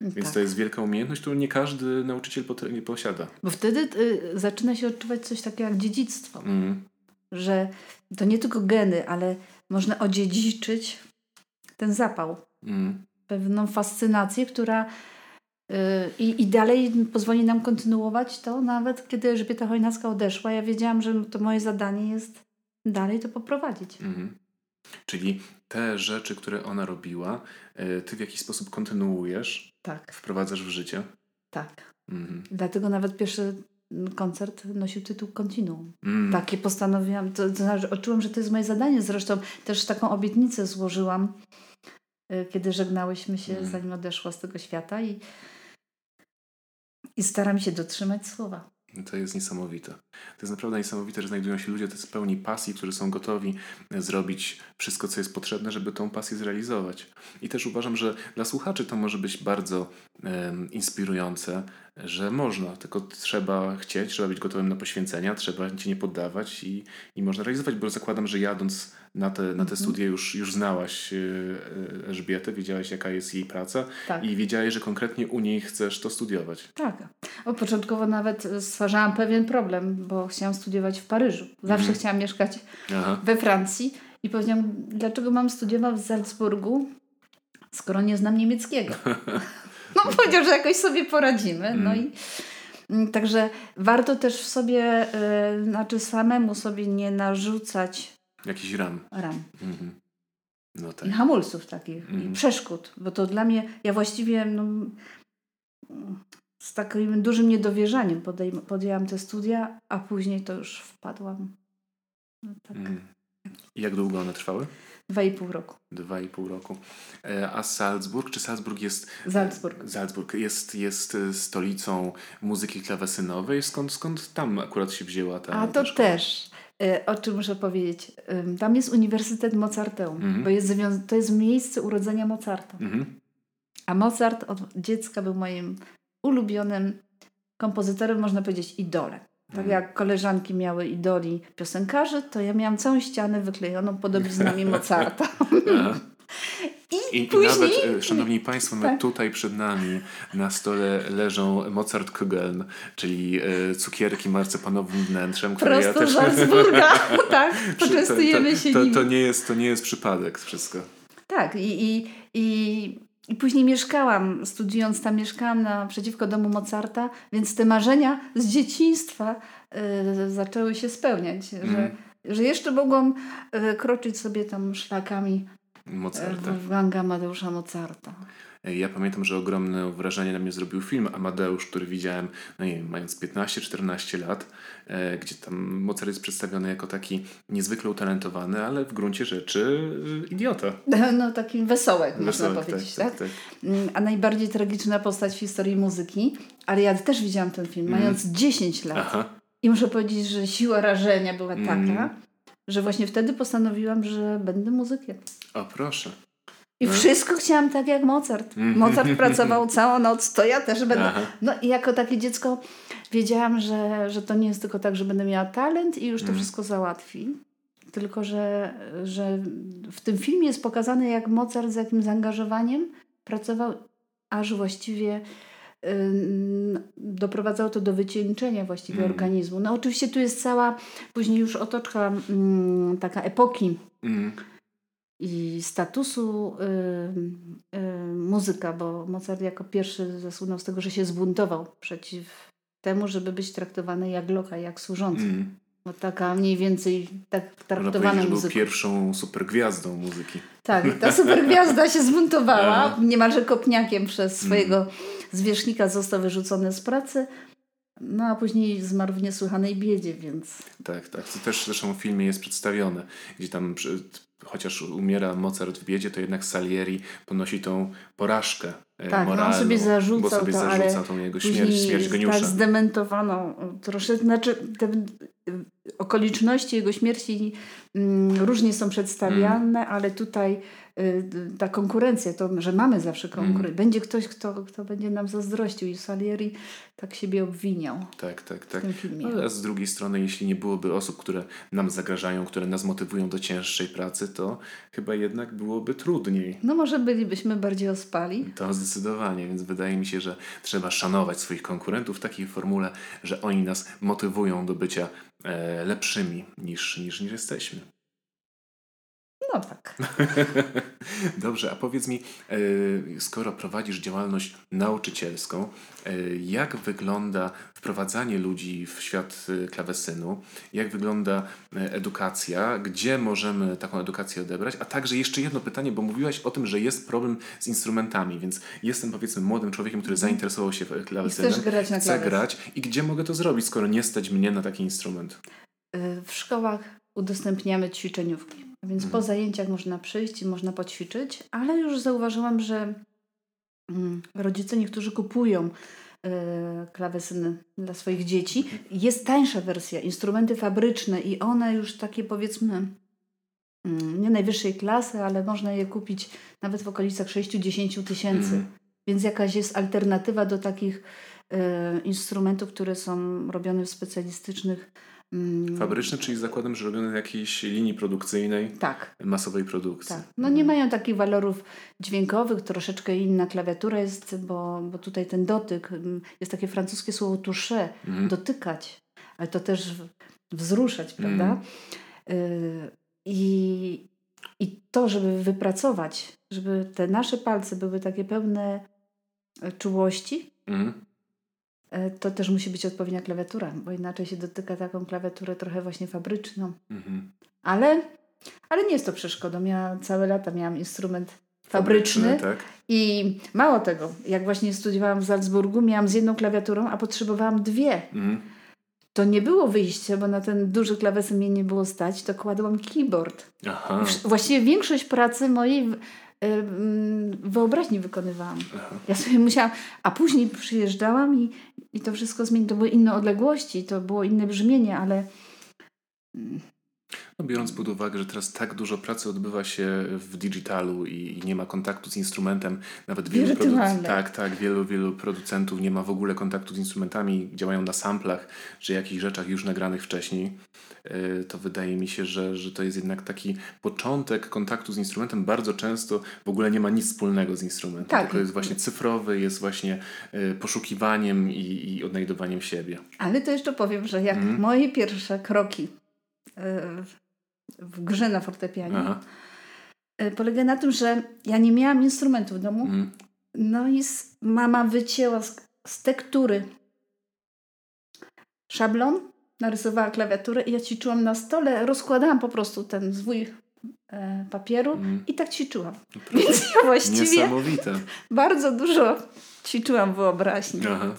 [0.00, 0.34] Więc tak.
[0.34, 3.26] to jest wielka umiejętność, którą nie każdy nauczyciel nie posiada.
[3.42, 6.42] Bo wtedy y, zaczyna się odczuwać coś takiego jak dziedzictwo.
[6.42, 6.82] Mm.
[7.32, 7.68] Że
[8.16, 9.36] to nie tylko geny, ale
[9.70, 10.98] można odziedziczyć
[11.76, 12.36] ten zapał.
[12.62, 13.04] Mm.
[13.26, 14.86] pewną fascynację, która
[15.68, 15.76] yy,
[16.18, 20.52] i, dalej pozwoli nam kontynuować to, nawet kiedy Elżbieta Chojnacka odeszła.
[20.52, 22.44] Ja wiedziałam, że to moje zadanie jest
[22.86, 24.00] dalej to poprowadzić.
[24.00, 24.34] Mhm.
[25.06, 27.40] Czyli te rzeczy, które ona robiła,
[27.80, 31.02] y, ty w jakiś sposób kontynuujesz, Tak, wprowadzasz w życie.
[31.54, 31.94] tak.
[32.10, 32.44] Mhm.
[32.50, 33.54] Dlatego nawet pierwszy
[34.16, 35.92] koncert nosił tytuł Continuum.
[36.04, 36.32] Mm.
[36.32, 39.02] Takie postanowiłam, to, to znaczy odczułam, że to jest moje zadanie.
[39.02, 41.32] Zresztą też taką obietnicę złożyłam,
[42.32, 43.70] y, kiedy żegnałyśmy się, Mm.
[43.70, 45.20] zanim odeszła z tego świata i,
[47.16, 48.70] i staram się dotrzymać słowa.
[49.04, 49.92] To jest niesamowite.
[50.12, 53.54] To jest naprawdę niesamowite, że znajdują się ludzie tacy pełni pasji, którzy są gotowi
[53.90, 57.06] zrobić wszystko, co jest potrzebne, żeby tą pasję zrealizować.
[57.42, 59.90] I też uważam, że dla słuchaczy to może być bardzo
[60.24, 61.62] em, inspirujące,
[62.04, 66.84] że można, tylko trzeba chcieć, trzeba być gotowym na poświęcenia, trzeba się nie poddawać i,
[67.16, 69.76] i można realizować, bo zakładam, że jadąc na te, na te Mhm.
[69.76, 74.24] studia już, już znałaś e, e, Elżbietę, wiedziałaś jaka jest jej praca Tak.
[74.24, 76.68] i wiedziałaś, że konkretnie u niej chcesz to studiować.
[76.74, 76.96] Tak.
[77.44, 81.44] O, początkowo nawet stwarzałam pewien problem, bo chciałam studiować w Paryżu.
[81.62, 81.98] Zawsze Mhm.
[81.98, 82.58] chciałam mieszkać
[82.94, 83.20] Aha.
[83.24, 86.88] we Francji i powiedziałam, dlaczego mam studiować w Salzburgu,
[87.72, 88.94] skoro nie znam niemieckiego.
[90.04, 91.74] No powiedział, że jakoś sobie poradzimy.
[91.74, 92.12] No i
[92.90, 95.06] mm, także warto też sobie,
[95.58, 98.12] y, znaczy samemu sobie nie narzucać
[98.46, 99.00] Jakiś ram.
[99.12, 100.00] ram Mhm.
[100.74, 101.08] No tak.
[101.08, 102.30] i hamulców takich, Mhm.
[102.30, 104.64] i przeszkód, bo to dla mnie, ja właściwie no,
[106.62, 111.56] z takim dużym niedowierzaniem podejm- podjęłam te studia, a później to już wpadłam.
[112.42, 113.00] No, tak, Mhm.
[113.74, 114.66] I jak długo one trwały?
[115.10, 115.74] Dwa i pół roku.
[115.92, 116.76] Dwa i pół roku.
[117.24, 119.06] E, A Salzburg, czy Salzburg jest...
[119.30, 119.90] Salzburg.
[119.90, 123.62] Salzburg jest, jest e, stolicą muzyki klawesynowej.
[123.62, 126.08] Skąd, skąd tam akurat się wzięła ta A ta to szkoła?
[126.08, 126.50] też,
[126.82, 128.12] y, o czym muszę powiedzieć.
[128.58, 130.44] Tam jest Uniwersytet Mozarteum, Mhm.
[130.44, 130.72] bo jest
[131.06, 132.78] to jest miejsce urodzenia Mozarta.
[132.80, 133.20] Mhm.
[133.86, 135.76] A Mozart od dziecka był moim
[136.22, 136.98] ulubionym
[137.56, 139.20] kompozytorem, można powiedzieć idolem.
[139.56, 145.28] Tak jak koleżanki miały idoli piosenkarzy, to ja miałam całą ścianę wyklejoną podobiznami Mozarta.
[146.90, 147.48] I, I, I później...
[147.48, 149.00] nawet, e, szanowni państwo, nawet Tak.
[149.00, 150.00] tutaj przed nami
[150.34, 152.64] na stole leżą Mozartkugeln,
[152.96, 156.36] czyli e, cukierki marcepanowym wnętrzem, które Prosto ja z też...
[156.36, 156.92] Salzburga,
[157.30, 158.94] tak, to, poczęstujemy to, się to, nimi.
[158.94, 160.78] to, nie jest, to nie jest przypadek wszystko.
[161.26, 162.98] Tak, i, i, i,
[163.28, 169.34] i później mieszkałam, studiując tam, mieszkałam naprzeciwko domu Mozarta, więc te marzenia z dzieciństwa
[170.26, 171.90] y, zaczęły się spełniać, że, Mhm.
[172.24, 173.14] że jeszcze mogłam
[173.72, 175.48] y, kroczyć sobie tam szlakami
[175.86, 176.52] Mozarta.
[176.52, 178.14] Wolfganga Amadeusza Mozarta.
[178.76, 182.28] Ja pamiętam, że ogromne wrażenie na mnie zrobił film Amadeusz, który widziałem,
[182.58, 184.46] no nie wiem, mając 15-14 lat,
[184.86, 189.90] e, gdzie tam Mozart jest przedstawiony jako taki niezwykle utalentowany, ale w gruncie rzeczy
[190.24, 190.72] e, idiota.
[191.18, 193.18] No taki wesołek, Wesołek, można powiedzieć, tak, tak?
[193.18, 193.28] tak,
[193.64, 198.02] Mm, A najbardziej tragiczna postać w historii muzyki, ale ja też widziałam ten film, Mhm.
[198.02, 198.98] mając 10 lat.
[199.00, 199.24] Aha.
[199.62, 202.08] I muszę powiedzieć, że siła rażenia była taka, Mm.
[202.68, 205.16] że właśnie wtedy postanowiłam, że będę muzykiem.
[205.54, 206.10] O proszę.
[206.80, 206.92] I No.
[206.92, 208.46] wszystko chciałam tak jak Mozart.
[208.58, 208.78] Mhm.
[208.78, 211.04] Mozart pracował całą noc, to ja też będę.
[211.04, 211.20] Aha.
[211.42, 212.60] No i jako takie dziecko
[213.12, 216.26] wiedziałam, że, że to nie jest tylko tak, że będę miała talent i już to
[216.28, 216.38] Mhm.
[216.38, 217.28] wszystko załatwi.
[217.92, 219.38] Tylko, że, że
[219.92, 222.86] w tym filmie jest pokazane, jak Mozart z jakim zaangażowaniem
[223.24, 223.74] pracował,
[224.30, 225.20] aż właściwie
[225.86, 229.12] ym, doprowadzało to do wycieńczenia właściwie Mhm.
[229.12, 229.60] organizmu.
[229.60, 230.76] No oczywiście tu jest cała
[231.14, 234.32] później już otoczka ym, taka epoki Mm.
[235.20, 236.56] I statusu
[237.72, 242.50] y, y, muzyka, bo Mozart jako pierwszy zasłynął z tego, że się zbuntował przeciw
[242.80, 245.22] temu, żeby być traktowany jak loka, jak służący.
[245.22, 245.56] Mm.
[245.86, 250.40] No taka mniej więcej tak traktowana że był pierwszą supergwiazdą muzyki.
[250.62, 252.96] Tak, ta supergwiazda się zbuntowała, Aha.
[253.02, 254.86] niemalże kopniakiem przez swojego
[255.32, 257.26] zwierzchnika został wyrzucony z pracy,
[258.00, 260.62] No a później zmarł w niesłychanej biedzie, więc...
[260.84, 261.28] Tak, tak.
[261.28, 263.06] To też zresztą w filmie jest przedstawione,
[263.38, 263.74] gdzie tam
[264.44, 269.56] chociaż umiera Mozart w biedzie, to jednak Salieri ponosi tą porażkę e, tak, moralną.
[269.56, 272.32] on sobie zarzucał bo sobie to, zarzuca tą jego śmierć, śmierć geniusza.
[272.32, 274.88] tak zdementowano troszeczkę, znaczy te
[275.98, 277.52] okoliczności jego śmierci
[277.94, 279.92] mm, różnie są przedstawiane, mm.
[279.92, 280.60] ale tutaj
[281.58, 283.64] ta konkurencja, to, że mamy zawsze konkurencję.
[283.64, 283.76] Mm.
[283.76, 286.52] Będzie ktoś, kto, kto będzie nam zazdrościł i Salieri
[286.96, 288.06] tak siebie obwiniał.
[288.20, 288.84] Tak, tak, tak.
[289.24, 293.38] Ale z drugiej strony, jeśli nie byłoby osób, które nam zagrażają, które nas motywują do
[293.38, 294.58] cięższej pracy, to
[294.92, 296.58] chyba jednak byłoby trudniej.
[296.62, 298.44] No może bylibyśmy bardziej ospali.
[298.56, 302.90] To zdecydowanie, więc wydaje mi się, że trzeba szanować swoich konkurentów w takiej formule,
[303.24, 305.08] że oni nas motywują do bycia
[305.44, 307.97] e, lepszymi niż, niż, niż jesteśmy.
[309.54, 309.96] No tak.
[311.38, 312.58] Dobrze, a powiedz mi, e,
[313.20, 315.68] skoro prowadzisz działalność nauczycielską,
[316.06, 321.42] e, jak wygląda wprowadzanie ludzi w świat e, klawesynu, jak wygląda
[321.74, 326.66] edukacja, gdzie możemy taką edukację odebrać, a także jeszcze jedno pytanie, bo mówiłaś o tym,
[326.66, 330.30] że jest problem z instrumentami, więc jestem powiedzmy młodym człowiekiem, który mhm.
[330.30, 334.02] zainteresował się klawesynem, chcesz grać na chcę grać i gdzie mogę to zrobić, skoro nie
[334.02, 335.40] stać mnie na taki instrument?
[336.24, 336.80] W szkołach
[337.18, 338.64] udostępniamy ćwiczeniówki.
[338.82, 339.10] Więc mhm.
[339.10, 342.94] po zajęciach można przyjść i można poćwiczyć, ale już zauważyłam, że
[343.90, 345.70] mm, rodzice niektórzy kupują
[346.26, 348.58] e, klawesyny dla swoich dzieci.
[348.58, 348.80] Mhm.
[348.90, 352.86] Jest tańsza wersja, instrumenty fabryczne i one już takie powiedzmy
[353.84, 356.30] mm, nie najwyższej klasy, ale można je kupić
[356.62, 358.54] nawet w okolicach 6-10 tysięcy.
[358.54, 358.66] Mhm.
[359.08, 361.02] Więc jakaś jest alternatywa do takich
[361.52, 364.90] e, instrumentów, które są robione w specjalistycznych.
[365.78, 369.16] Fabryczny, czyli zakładem, że robione w jakiejś linii produkcyjnej, tak.
[369.24, 370.16] masowej produkcji.
[370.16, 370.24] Tak.
[370.38, 371.64] No nie mają takich walorów
[372.00, 377.36] dźwiękowych, troszeczkę inna klawiatura jest, bo, bo tutaj ten dotyk, mm, jest takie francuskie słowo
[377.36, 378.28] toucher, mm.
[378.28, 379.00] dotykać,
[379.38, 379.94] ale to też
[380.52, 381.60] wzruszać, prawda?
[382.26, 382.90] Mm.
[383.26, 384.08] I,
[384.60, 388.80] I to, żeby wypracować, żeby te nasze palce były takie pełne
[389.78, 391.07] czułości, mm
[392.20, 396.72] to też musi być odpowiednia klawiatura, bo inaczej się dotyka taką klawiaturę trochę właśnie fabryczną.
[396.90, 397.30] Mhm.
[397.62, 398.02] Ale,
[398.68, 399.64] ale nie jest to przeszkodą.
[399.64, 401.32] Ja całe lata miałam instrument
[401.68, 402.58] fabryczny, fabryczny tak.
[402.88, 408.02] i mało tego, jak właśnie studiowałam w Salzburgu, miałam z jedną klawiaturą, a potrzebowałam dwie.
[408.12, 408.40] Mhm.
[409.12, 412.78] To nie było wyjście, bo na ten duży klawesyn mnie nie było stać, to kładłam
[412.78, 413.46] keyboard.
[413.66, 414.04] Aha.
[414.24, 415.88] Właściwie większość pracy mojej
[417.42, 418.58] wyobraźni wykonywałam.
[418.74, 418.96] Aha.
[419.08, 419.70] Ja sobie musiałam,
[420.02, 421.50] a później przyjeżdżałam i,
[421.98, 422.68] i to wszystko zmieniło.
[422.68, 425.26] To były inne odległości, to było inne brzmienie, ale
[426.34, 426.60] mm.
[427.38, 431.54] No, biorąc pod uwagę, że teraz tak dużo pracy odbywa się w digitalu i, nie
[431.56, 436.10] ma kontaktu z instrumentem, nawet wielu, produ- tak, tak, wielu, wielu producentów nie ma w
[436.10, 438.48] ogóle kontaktu z instrumentami, działają na samplach
[438.80, 440.52] czy jakichś rzeczach już nagranych wcześniej.
[441.04, 445.44] E, to wydaje mi się, że, że to jest jednak taki początek kontaktu z instrumentem.
[445.44, 448.08] Bardzo często w ogóle nie ma nic wspólnego z instrumentem.
[448.08, 448.22] Tak.
[448.22, 449.98] Tylko jest właśnie cyfrowy, jest właśnie
[450.32, 452.98] e, poszukiwaniem i, i odnajdowaniem siebie.
[453.18, 454.60] Ale to jeszcze powiem, że jak mm.
[454.60, 455.88] moje pierwsze kroki
[456.56, 457.04] e,
[457.78, 459.20] w grze na fortepianie Aha.
[460.36, 462.84] polega na tym, że ja nie miałam instrumentu w domu.
[462.84, 463.10] Mm.
[463.54, 464.02] No i
[464.42, 466.64] mama wycięła z, z tektury
[468.72, 469.20] szablon
[469.60, 473.54] narysowała klawiaturę i ja ćwiczyłam na stole, rozkładałam po prostu ten zwój
[474.12, 475.24] e, papieru mm.
[475.26, 475.94] i tak ćwiczyłam.
[476.34, 477.48] Więc ja właściwie
[478.30, 479.16] bardzo dużo
[479.66, 480.80] ćwiczyłam wyobraźnię.
[480.90, 481.14] Aha.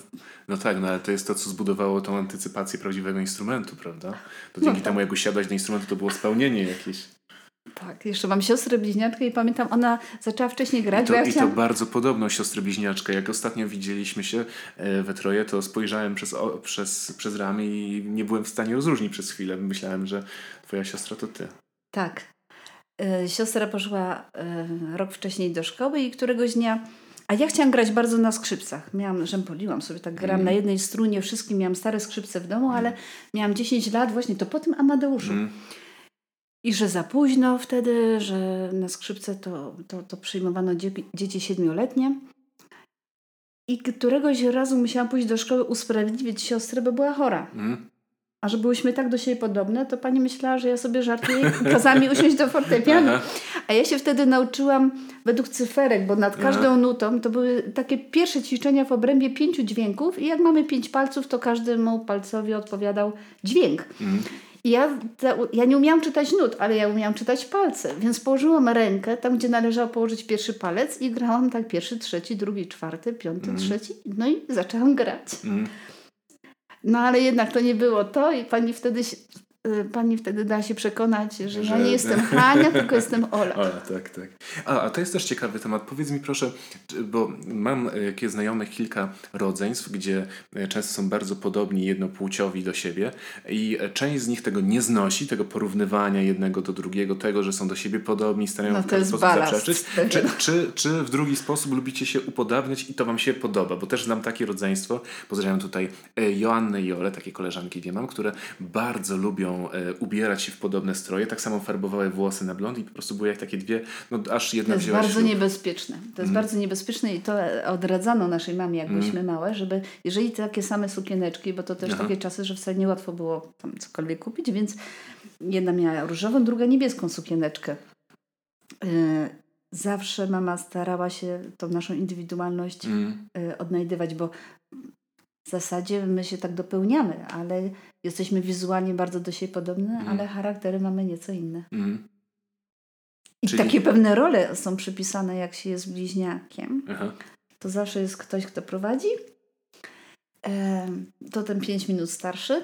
[0.47, 4.11] No tak, no ale to jest to, co zbudowało tą antycypację prawdziwego instrumentu, prawda?
[4.53, 4.83] To dzięki no tak.
[4.83, 7.05] temu, jak usiadłaś do instrumentu, to było spełnienie jakieś.
[7.75, 11.05] Tak, jeszcze mam siostrę bliźniaczkę i pamiętam, ona zaczęła wcześniej grać.
[11.05, 11.49] I to, ja i chciałam...
[11.49, 13.13] to bardzo podobno siostrę bliźniaczkę.
[13.13, 14.45] Jak ostatnio widzieliśmy się
[14.77, 18.75] e, we troje, to spojrzałem przez, o, przez, przez ramię i nie byłem w stanie
[18.75, 19.57] rozróżnić przez chwilę.
[19.57, 20.23] Myślałem, że
[20.67, 21.47] twoja siostra to ty.
[21.91, 22.21] Tak.
[23.01, 26.83] E, siostra poszła e, rok wcześniej do szkoły i któregoś dnia
[27.29, 28.93] a ja chciałam grać bardzo na skrzypcach.
[28.93, 30.45] Miałam, rzępoliłam sobie, tak gram mm.
[30.45, 32.77] na jednej strunie, wszystkim miałam stare skrzypce w domu, mm.
[32.77, 32.93] ale
[33.33, 35.31] miałam 10 lat właśnie, to po tym Amadeuszu.
[35.31, 35.49] Mm.
[36.63, 40.71] I że za późno wtedy, że na skrzypce to, to, to przyjmowano
[41.13, 42.19] dzieci siedmioletnie.
[43.67, 47.51] I któregoś razu musiałam pójść do szkoły usprawiedliwić siostrę, bo była chora.
[47.53, 47.89] Mm.
[48.41, 51.65] A że byłyśmy tak do siebie podobne, to pani myślała, że ja sobie żartuję i
[51.71, 53.11] kazała mi usiąść do fortepianu.
[53.67, 54.91] A ja się wtedy nauczyłam
[55.25, 60.19] według cyferek, bo nad każdą nutą to były takie pierwsze ćwiczenia w obrębie pięciu dźwięków
[60.19, 63.11] i jak mamy pięć palców, to każdemu palcowi odpowiadał
[63.43, 63.85] dźwięk.
[64.01, 64.19] Mm.
[64.63, 64.99] I ja,
[65.53, 69.49] ja nie umiałam czytać nut, ale ja umiałam czytać palce, więc położyłam rękę tam, gdzie
[69.49, 73.57] należało położyć pierwszy palec i grałam tak pierwszy, trzeci, drugi, czwarty, piąty, mm.
[73.57, 73.93] trzeci.
[74.17, 75.27] No i zaczęłam grać.
[75.43, 75.67] Mm.
[76.83, 79.01] No ale jednak to nie było to i pani wtedy
[79.91, 81.71] pani wtedy da się przekonać, że, że...
[81.71, 83.55] ja nie jestem Hania, tylko jestem Ola.
[83.55, 84.29] Ola, tak, tak.
[84.65, 85.81] A, a to jest też ciekawy temat.
[85.81, 86.51] Powiedz mi proszę,
[87.03, 93.11] bo mam jakieś znajomych kilka rodzeństw, gdzie e, często są bardzo podobni jednopłciowi do siebie
[93.49, 97.67] i część z nich tego nie znosi, tego porównywania jednego do drugiego, tego, że są
[97.67, 99.83] do siebie podobni, starają no, w ten sposób zaprzeczyć.
[100.09, 103.75] Czy, czy, czy w drugi sposób lubicie się upodabniać i to wam się podoba?
[103.75, 105.89] Bo też znam takie rodzeństwo, pozdrawiam tutaj
[106.37, 110.95] Joannę i Jolę, takie koleżanki nie mam, które bardzo lubią e, ubierać się w podobne
[110.95, 113.81] stroje, tak samo farbowały włosy na blond i po prostu były jak takie dwie,
[114.11, 115.25] no aż jedna To jest bardzo ślub.
[115.25, 115.95] niebezpieczne.
[115.95, 116.33] To jest mm.
[116.33, 117.33] bardzo niebezpieczne i to
[117.65, 118.99] odradzano naszej mamie, jak mm.
[118.99, 122.03] byliśmy małe, żeby jeżeli takie same sukieneczki, bo to też Aha.
[122.03, 124.75] takie czasy, że wcale niełatwo było tam cokolwiek kupić, więc
[125.41, 127.75] jedna miała różową, druga niebieską sukieneczkę.
[128.83, 128.89] Yy,
[129.71, 133.29] zawsze mama starała się tą naszą indywidualność mm.
[133.57, 134.29] odnajdywać, bo
[135.47, 137.69] w zasadzie my się tak dopełniamy, ale
[138.03, 140.07] jesteśmy wizualnie bardzo do siebie podobne, mm.
[140.07, 141.63] ale charaktery mamy nieco inne.
[141.71, 142.07] Mm.
[143.41, 143.63] I Czyli...
[143.63, 146.83] takie pewne role są przypisane, jak się jest bliźniakiem.
[146.89, 147.11] Aha.
[147.59, 149.07] To zawsze jest ktoś, kto prowadzi.
[150.47, 150.87] E,
[151.31, 152.63] to ten 5 minut starszy.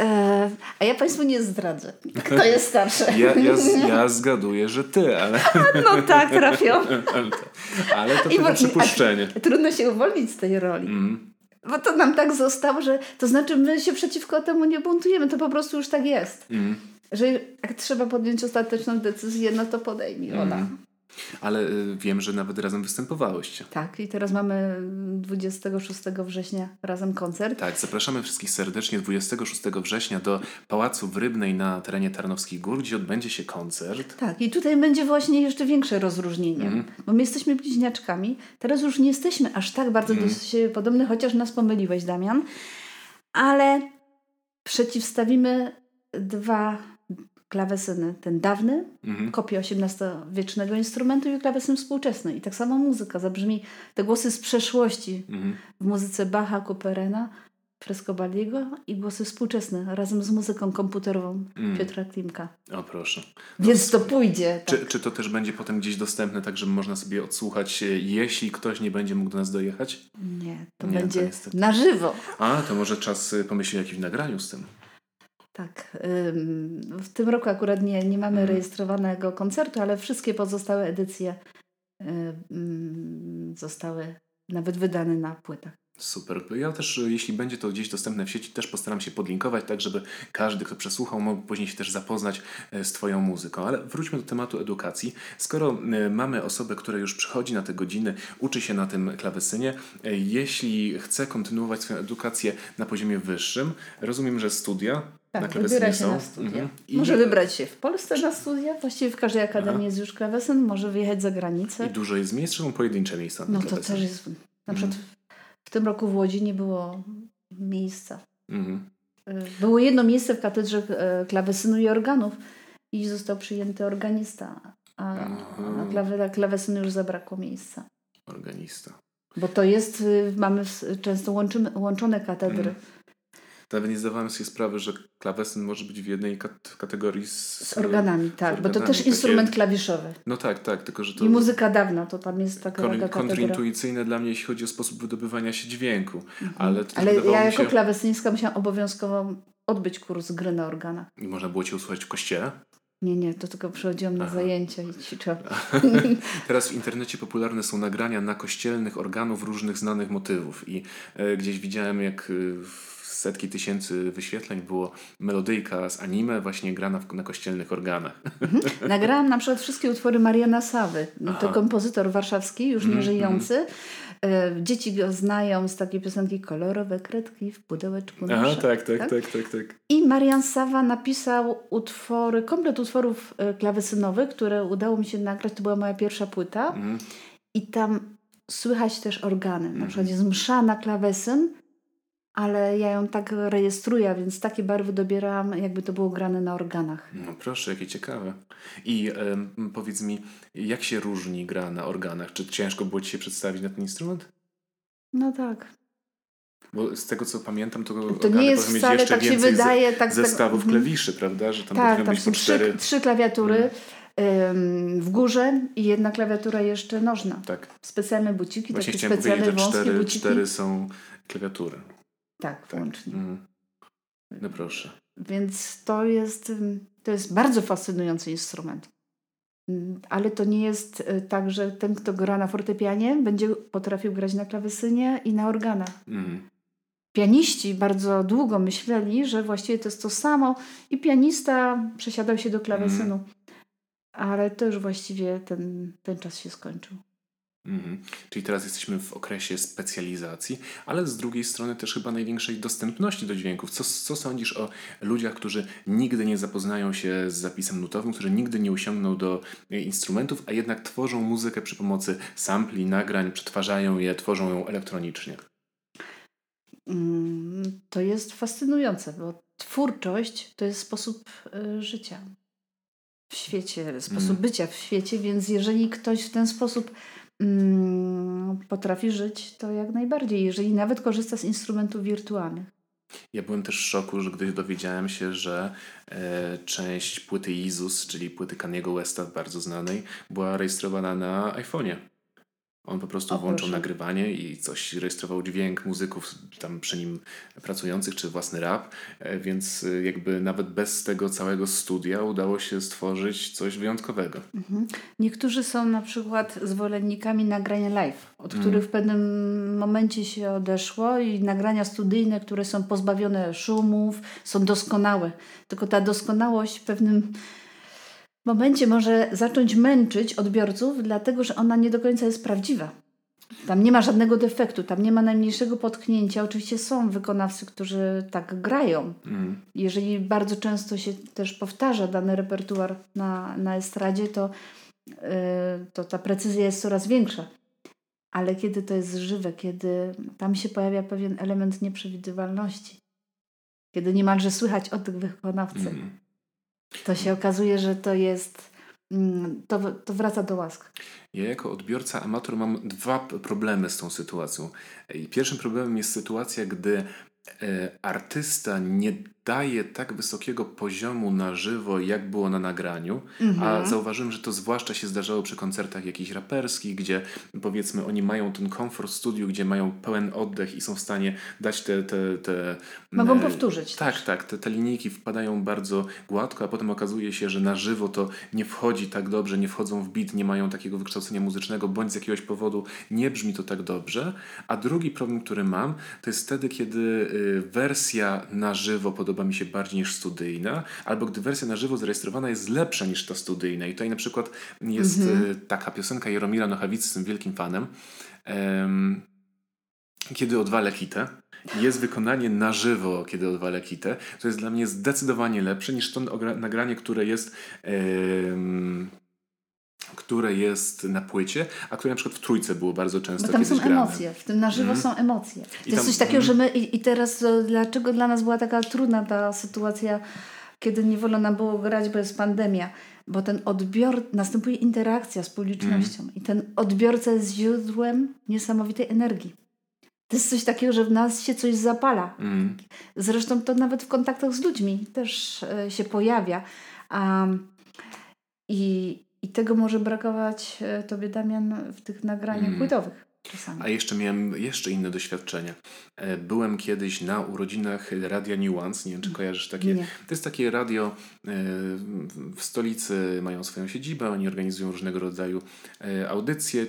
[0.00, 1.92] E, a ja Państwu nie zdradzę,
[2.24, 3.04] kto jest starszy.
[3.04, 3.54] Ja, ja,
[3.88, 5.40] ja zgaduję, że Ty, ale...
[5.84, 6.74] no tak, trafią.
[7.14, 9.26] ale, to, ale to tylko przypuszczenie.
[9.26, 10.86] Trudno się uwolnić z tej roli.
[10.86, 11.29] Mm.
[11.68, 15.38] Bo to nam tak zostało, że to znaczy my się przeciwko temu nie buntujemy, to
[15.38, 16.46] po prostu już tak jest.
[16.50, 16.76] Mm
[17.12, 20.66] że jak trzeba podjąć ostateczną decyzję, no to podejmij ona.
[21.10, 21.38] Mm.
[21.40, 23.64] Ale y, wiem, że nawet razem występowałyście.
[23.70, 24.76] Tak, i teraz mamy
[25.16, 27.58] 26 września razem koncert.
[27.58, 32.96] Tak, zapraszamy wszystkich serdecznie 26 września do Pałacu w Rybnej na terenie Tarnowskich Gór, gdzie
[32.96, 34.16] odbędzie się koncert.
[34.16, 36.84] Tak, i tutaj będzie właśnie jeszcze większe rozróżnienie, mm.
[37.06, 38.36] bo my jesteśmy bliźniaczkami.
[38.58, 40.28] Teraz już nie jesteśmy aż tak bardzo mm.
[40.28, 42.42] do siebie podobne, chociaż nas pomyliłeś, Damian.
[43.32, 43.80] Ale
[44.64, 45.76] przeciwstawimy
[46.12, 46.78] dwa
[47.50, 49.30] klawesyny, ten dawny, mhm.
[49.30, 52.36] kopię XVIII-wiecznego instrumentu i klawesyn współczesny.
[52.36, 53.62] I tak samo muzyka zabrzmi,
[53.94, 55.56] te głosy z przeszłości mhm.
[55.80, 57.28] w muzyce Bacha, Couperena,
[57.84, 61.78] Frescobaldiego i głosy współczesne razem z muzyką komputerową mm.
[61.78, 62.48] Piotra Klimka.
[62.72, 63.22] O proszę.
[63.58, 64.62] Więc to pójdzie.
[64.66, 64.78] Tak.
[64.78, 68.80] Czy, czy to też będzie potem gdzieś dostępne, tak żeby można sobie odsłuchać, jeśli ktoś
[68.80, 70.10] nie będzie mógł do nas dojechać?
[70.42, 72.14] Nie, to nie, będzie to na żywo.
[72.38, 74.64] A, to może czas y, pomyśleć o jakimś nagraniu z tym.
[75.60, 75.96] Tak.
[76.88, 78.48] W tym roku akurat nie, nie mamy mhm.
[78.48, 81.34] rejestrowanego koncertu, ale wszystkie pozostałe edycje
[83.54, 84.14] zostały
[84.48, 85.72] nawet wydane na płytach.
[86.00, 86.42] Super.
[86.56, 90.02] Ja też, jeśli będzie to gdzieś dostępne w sieci, też postaram się podlinkować, tak żeby
[90.32, 93.66] każdy, kto przesłuchał, mógł później się też zapoznać e, z Twoją muzyką.
[93.66, 95.14] Ale wróćmy do tematu edukacji.
[95.38, 99.74] Skoro e, mamy osobę, która już przychodzi na te godziny, uczy się na tym klawesynie,
[100.04, 105.98] e, jeśli chce kontynuować swoją edukację na poziomie wyższym, rozumiem, że studia tak, wybiera się
[106.04, 106.10] są.
[106.10, 106.62] na studia.
[106.62, 106.70] Mhm.
[106.88, 109.84] Może wybrać się w Polsce na studia, właściwie w każdej akademii Aha.
[109.84, 111.86] jest już klawesyn, może wyjechać za granicę.
[111.86, 114.30] I dużo jest miejsc, czy są pojedyncze miejsca No to też jest,
[114.66, 115.10] na przykład mhm.
[115.64, 117.02] w tym roku w Łodzi nie było
[117.50, 118.20] miejsca.
[118.48, 118.90] Mhm.
[119.28, 122.32] Y, było jedno miejsce w katedrze e, klawesynu i organów
[122.92, 124.60] i został przyjęty organista,
[124.96, 125.14] a
[125.76, 127.84] na, klawe, na klawesynu już zabrakło miejsca.
[128.26, 128.92] Organista.
[129.36, 130.62] Bo to jest, y, mamy
[131.02, 132.58] często łączymy, łączone katedry.
[132.58, 132.74] Mhm.
[133.72, 137.78] Nawet nie zdawałem sobie sprawy, że klawesyn może być w jednej kat kategorii z, z
[137.78, 139.10] organami, tak, z organami, bo to też takie...
[139.10, 140.14] instrument klawiszowy.
[140.26, 141.24] No tak, tak, tylko że to...
[141.24, 145.00] I muzyka dawna, to tam jest taka kon, Kontrintuicyjne dla mnie, jeśli chodzi o sposób
[145.00, 146.18] wydobywania się dźwięku.
[146.18, 146.52] Mhm.
[146.58, 147.68] Ale, ale ja jako się...
[147.68, 149.34] klawesynistka musiałam obowiązkowo
[149.66, 151.06] odbyć kurs gry na organach.
[151.18, 152.50] I można było Cię usłyszeć w kościele?
[153.02, 154.34] Nie, nie, to tylko przychodziłam na Aha.
[154.34, 155.38] zajęcia i ćwiczyłam.
[156.48, 160.82] Teraz w internecie popularne są nagrania na kościelnych organów różnych znanych motywów i
[161.16, 162.64] e, gdzieś widziałem jak e,
[163.12, 168.20] setki tysięcy wyświetleń było melodyjka z anime właśnie grana w, na kościelnych organach.
[168.40, 168.62] Mhm.
[168.88, 171.06] Nagrałam na przykład wszystkie utwory Mariana Sawy.
[171.20, 173.54] No to kompozytor warszawski, już nie mhm, żyjący.
[173.54, 173.70] Mm.
[174.64, 179.26] Dzieci go znają z takiej piosenki Kolorowe kredki w pudełeczku Aha, tak, tak, tak, tak,
[179.32, 179.80] tak, tak.
[179.88, 185.52] I Marian Sawa napisał utwory, komplet utworów e, klawesynowych, które udało mi się nagrać.
[185.52, 186.68] To była moja pierwsza płyta.
[186.68, 186.98] Mm.
[187.54, 188.16] I tam
[188.50, 189.70] słychać też organy.
[189.70, 191.48] Na przykład jest msza na klawesyn
[192.34, 197.08] ale ja ją tak rejestruję, więc takie barwy dobieram, jakby to było grane na organach.
[197.14, 198.32] No proszę, jakie ciekawe.
[198.84, 199.12] I
[199.74, 200.22] powiedz mi,
[200.54, 202.32] jak się różni gra na organach?
[202.32, 204.28] Czy ciężko było Ci się przedstawić na ten instrument?
[205.12, 205.66] No tak.
[206.72, 209.92] Bo z tego co pamiętam, to, to nie jest wcale jeszcze tak się wydaje.
[209.92, 211.52] Tak, zestawów tak, klawiszy, prawda?
[211.52, 212.68] Że tam tak, tam są cztery...
[212.68, 213.70] trzy, trzy klawiatury.
[214.16, 215.00] Hmm.
[215.00, 217.42] w górze i jedna klawiatura jeszcze nożna.
[217.46, 217.66] Tak.
[217.82, 220.18] Specjalne buciki, Właśnie takie specjalne wąskie cztery, buciki.
[220.18, 220.88] cztery są
[221.28, 221.78] klawiatury.
[222.40, 222.80] Tak, Tak.
[222.80, 223.14] włącznie.
[223.14, 223.46] Mhm.
[224.30, 224.90] No proszę.
[225.16, 226.52] Więc to jest,
[227.02, 228.88] to jest bardzo fascynujący instrument.
[229.68, 234.12] Mm, Ale to nie jest y, tak, że ten, kto gra na fortepianie, będzie potrafił
[234.12, 236.08] grać na klawesynie i na organach.
[236.08, 236.48] Mhm.
[237.12, 240.54] Pianiści bardzo długo myśleli, że właściwie to jest to samo
[240.90, 243.20] i pianista przesiadał się do klawesynu.
[244.12, 246.96] Ale to już właściwie ten, ten czas się skończył.
[247.66, 248.02] Mhm.
[248.30, 253.36] Czyli teraz jesteśmy w okresie specjalizacji, ale z drugiej strony też chyba największej dostępności do
[253.36, 253.70] dźwięków.
[253.70, 254.68] Co, co sądzisz o
[255.00, 259.80] ludziach, którzy nigdy nie zapoznają się z zapisem nutowym, którzy nigdy nie usiągną do e,
[259.80, 265.36] instrumentów, a jednak tworzą muzykę przy pomocy sampli, nagrań, przetwarzają je, tworzą ją elektronicznie?
[266.86, 272.20] Mm, To jest fascynujące, bo twórczość to jest sposób y, życia
[273.32, 274.42] w świecie, sposób Mm.
[274.42, 276.90] bycia w świecie, więc jeżeli ktoś w ten sposób
[278.68, 280.44] potrafi żyć, to jak najbardziej.
[280.44, 282.80] Jeżeli nawet korzysta z instrumentów wirtualnych.
[283.32, 285.74] Ja byłem też w szoku, że gdy dowiedziałem się, że
[286.08, 291.96] e, część płyty Izus, czyli płyty Kaniego Westa, bardzo znanej, była rejestrowana na iPhone'ie.
[292.86, 293.72] On po prostu O, włączył proszę.
[293.72, 297.20] nagrywanie i coś rejestrował dźwięk muzyków tam przy nim
[297.62, 302.80] pracujących, czy własny rap, e, więc e, jakby nawet bez tego całego studia udało się
[302.80, 304.40] stworzyć coś wyjątkowego.
[304.54, 304.86] Mhm.
[305.18, 308.66] Niektórzy są na przykład zwolennikami nagrania live, od Mm.
[308.66, 315.32] których w pewnym momencie się odeszło i nagrania studyjne, które są pozbawione szumów, są doskonałe.
[315.68, 317.32] Tylko ta doskonałość w pewnym
[318.46, 322.90] momencie może zacząć męczyć odbiorców, dlatego że ona nie do końca jest prawdziwa.
[323.66, 326.42] Tam nie ma żadnego defektu, tam nie ma najmniejszego potknięcia.
[326.42, 329.60] Oczywiście są wykonawcy, którzy tak grają, Mm.
[329.74, 334.50] jeżeli bardzo często się też powtarza dany repertuar na, na estradzie, to,
[335.08, 335.14] yy,
[335.92, 337.46] to ta precyzja jest coraz większa.
[338.32, 343.00] Ale kiedy to jest żywe, kiedy tam się pojawia pewien element nieprzewidywalności,
[343.94, 346.10] kiedy niemalże słychać oddech wykonawcy, Mm.
[347.04, 348.70] To się okazuje, że to jest,
[349.10, 350.90] mm, to, to wraca do łask.
[351.34, 354.70] Ja jako odbiorca amator mam dwa problemy z tą sytuacją.
[355.30, 357.04] Pierwszym problemem jest sytuacja, gdy
[357.62, 359.12] e, artysta nie
[359.44, 363.86] daje tak wysokiego poziomu na żywo, jak było na nagraniu, a Mhm.
[363.86, 367.22] zauważyłem, że to zwłaszcza się zdarzało przy koncertach jakichś raperskich, gdzie
[367.62, 371.82] powiedzmy oni mają ten komfort studiu, gdzie mają pełen oddech i są w stanie dać
[371.82, 372.02] te...
[372.02, 372.76] te, te
[373.12, 374.22] Mogą e, powtórzyć Tak, też.
[374.24, 374.44] tak.
[374.44, 378.64] Te, te linijki wpadają bardzo gładko, a potem okazuje się, że na żywo to nie
[378.64, 382.40] wchodzi tak dobrze, nie wchodzą w beat, nie mają takiego wykształcenia muzycznego, bądź z jakiegoś
[382.40, 384.32] powodu nie brzmi to tak dobrze.
[384.68, 389.54] A drugi problem, który mam, to jest wtedy, kiedy y, wersja na żywo podoba mi
[389.54, 393.86] się bardziej niż studyjna, albo gdy wersja na żywo zarejestrowana jest lepsza niż ta studyjna.
[393.86, 394.50] I tutaj na przykład
[394.80, 397.86] jest y, taka piosenka Jaromira Nochawicy, jestem wielkim fanem.
[398.44, 399.20] Em,
[400.34, 401.28] kiedy odwalę kitę.
[401.80, 404.16] Jest wykonanie na żywo, kiedy odwalę kitę.
[404.40, 406.20] To jest dla mnie zdecydowanie lepsze niż to
[406.56, 409.10] nagranie, które jest em,
[410.16, 413.64] które jest na płycie, a które na przykład w trójce było bardzo często Bo tam
[413.64, 413.90] są grane.
[413.96, 415.00] emocje, w tym na żywo Mhm.
[415.02, 415.62] są emocje.
[415.62, 416.44] To I jest tam- coś takiego, mhm.
[416.58, 420.20] że my i, i teraz to, dlaczego dla nas była taka trudna ta sytuacja,
[420.78, 422.90] kiedy nie wolno nam było grać, bo jest pandemia.
[423.28, 426.34] Bo ten odbior, następuje interakcja z publicznością Mhm.
[426.34, 429.54] i ten odbiorca jest źródłem niesamowitej energii.
[430.30, 432.34] To jest coś takiego, że w nas się coś zapala.
[432.38, 432.76] Mm.
[433.16, 436.62] Zresztą to nawet w kontaktach z ludźmi też e, się pojawia.
[437.10, 437.66] Um,
[438.68, 442.78] i, I tego może brakować e, tobie, Damian, w tych nagraniach Mm.
[442.78, 443.80] płytowych czasami.
[443.82, 445.74] A jeszcze miałem jeszcze inne doświadczenia.
[446.16, 449.94] E, Byłem kiedyś na urodzinach Radia Nuance, nie wiem czy kojarzysz takie.
[449.94, 450.02] Nie.
[450.04, 451.52] To jest takie radio e,
[452.56, 455.62] w stolicy, mają swoją siedzibę, oni organizują różnego rodzaju
[456.28, 456.86] audycje,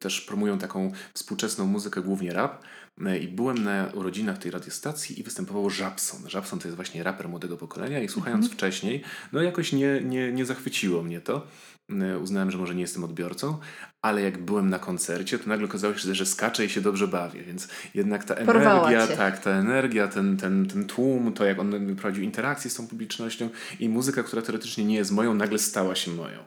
[0.00, 2.62] też promują taką współczesną muzykę, głównie rap.
[3.06, 6.30] E, I byłem na urodzinach tej radiostacji i występował Żabson.
[6.30, 10.46] Żabson to jest właśnie raper młodego pokolenia i słuchając wcześniej, no jakoś nie, nie, nie
[10.46, 11.46] zachwyciło mnie to.
[11.90, 13.58] E, Uznałem, że może nie jestem odbiorcą,
[14.02, 17.42] ale jak byłem na koncercie, to nagle okazało się, że skaczę i się dobrze bawię,
[17.44, 19.16] więc jednak ta Porwała energia, cię.
[19.16, 23.48] tak, ta energia, ten, ten, ten tłum, to jak on prowadził interakcję z tą publicznością
[23.80, 26.38] i muzyka, która teoretycznie nie jest moją, nagle stała się moją.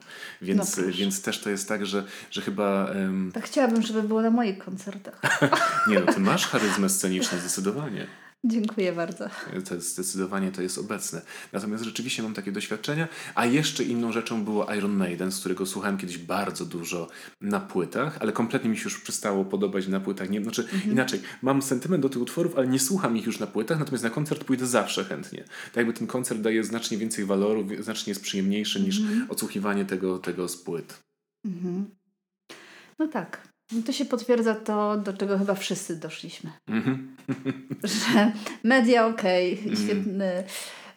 [0.42, 2.88] Więc, No więc też to jest tak, że, że chyba...
[2.90, 5.20] em, Tak chciałabym, żeby było na moich koncertach.
[5.88, 8.06] nie no, ty masz charyzmę sceniczną zdecydowanie.
[8.44, 9.28] Dziękuję bardzo.
[9.68, 11.22] To jest zdecydowanie to jest obecne.
[11.52, 13.08] Natomiast rzeczywiście mam takie doświadczenia.
[13.34, 17.08] A jeszcze inną rzeczą było Iron Maiden, z którego słuchałem kiedyś bardzo dużo
[17.40, 20.30] na płytach, ale kompletnie mi się już przestało podobać na płytach.
[20.30, 23.78] Nie, znaczy inaczej, mam sentyment do tych utworów, ale nie słucham ich już na płytach,
[23.78, 25.44] natomiast na koncert pójdę zawsze chętnie.
[25.44, 30.48] Tak jakby ten koncert daje znacznie więcej waloru, znacznie jest przyjemniejszy niż odsłuchiwanie tego, tego
[30.48, 31.02] z płyt.
[31.44, 31.90] Mhm.
[32.98, 33.55] No tak.
[33.72, 36.52] No to się potwierdza to, do czego chyba wszyscy doszliśmy.
[36.66, 37.16] Mhm.
[37.84, 38.32] Że
[38.64, 39.76] media okej, Mhm.
[39.76, 40.44] świetny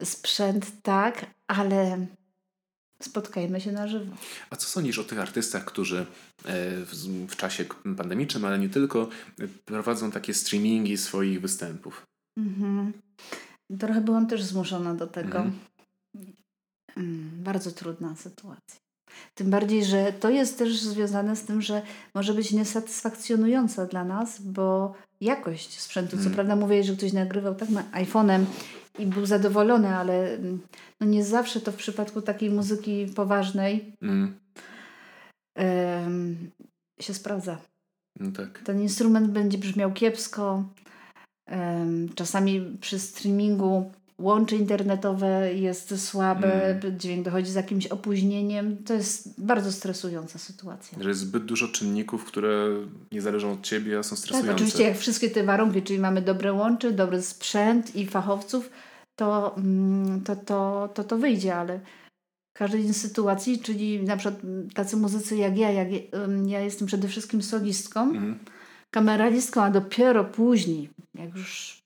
[0.03, 2.07] sprzęt, tak, ale
[3.01, 4.15] spotkajmy się na żywo.
[4.49, 6.05] A co sądzisz o tych artystach, którzy e,
[7.27, 7.65] w, czasie
[7.97, 9.09] pandemicznym, ale nie tylko,
[9.65, 12.05] prowadzą takie streamingi swoich występów?
[12.37, 12.93] Mhm.
[13.79, 15.37] Trochę byłam też zmuszona do tego.
[15.39, 15.59] Mhm.
[16.97, 18.79] Mm, Bardzo trudna sytuacja.
[19.35, 21.81] Tym bardziej, że to jest też związane z tym, że
[22.15, 26.35] może być niesatysfakcjonująca dla nas, bo jakość sprzętu, co Mhm.
[26.35, 28.45] prawda mówię, że ktoś nagrywał tak na iPhone'em
[28.99, 30.59] i był zadowolony, ale mm,
[30.99, 34.39] no nie zawsze to w przypadku takiej muzyki poważnej Mm,
[35.55, 36.51] em,
[37.01, 37.57] się sprawdza.
[38.19, 38.59] no tak.
[38.59, 40.63] Ten instrument będzie brzmiał kiepsko.
[42.15, 48.77] Czasami przy streamingu łącze internetowe jest słabe, dźwięk dochodzi z jakimś opóźnieniem.
[48.83, 50.97] To jest bardzo stresująca sytuacja.
[51.01, 52.67] Że jest zbyt dużo czynników, które
[53.11, 54.53] nie zależą od ciebie, a są Tak, stresujące.
[54.55, 58.69] oczywiście jak wszystkie te warunki, czyli mamy dobre łącze, dobry sprzęt i fachowców,
[59.15, 61.79] to mm, to, to, to, to wyjdzie, ale
[62.55, 64.41] w każdej sytuacji, czyli na przykład
[64.73, 65.87] tacy muzycy jak ja, jak
[66.45, 68.39] ja jestem przede wszystkim solistką, Mhm.
[68.91, 71.78] kameralistką, a dopiero później, jak już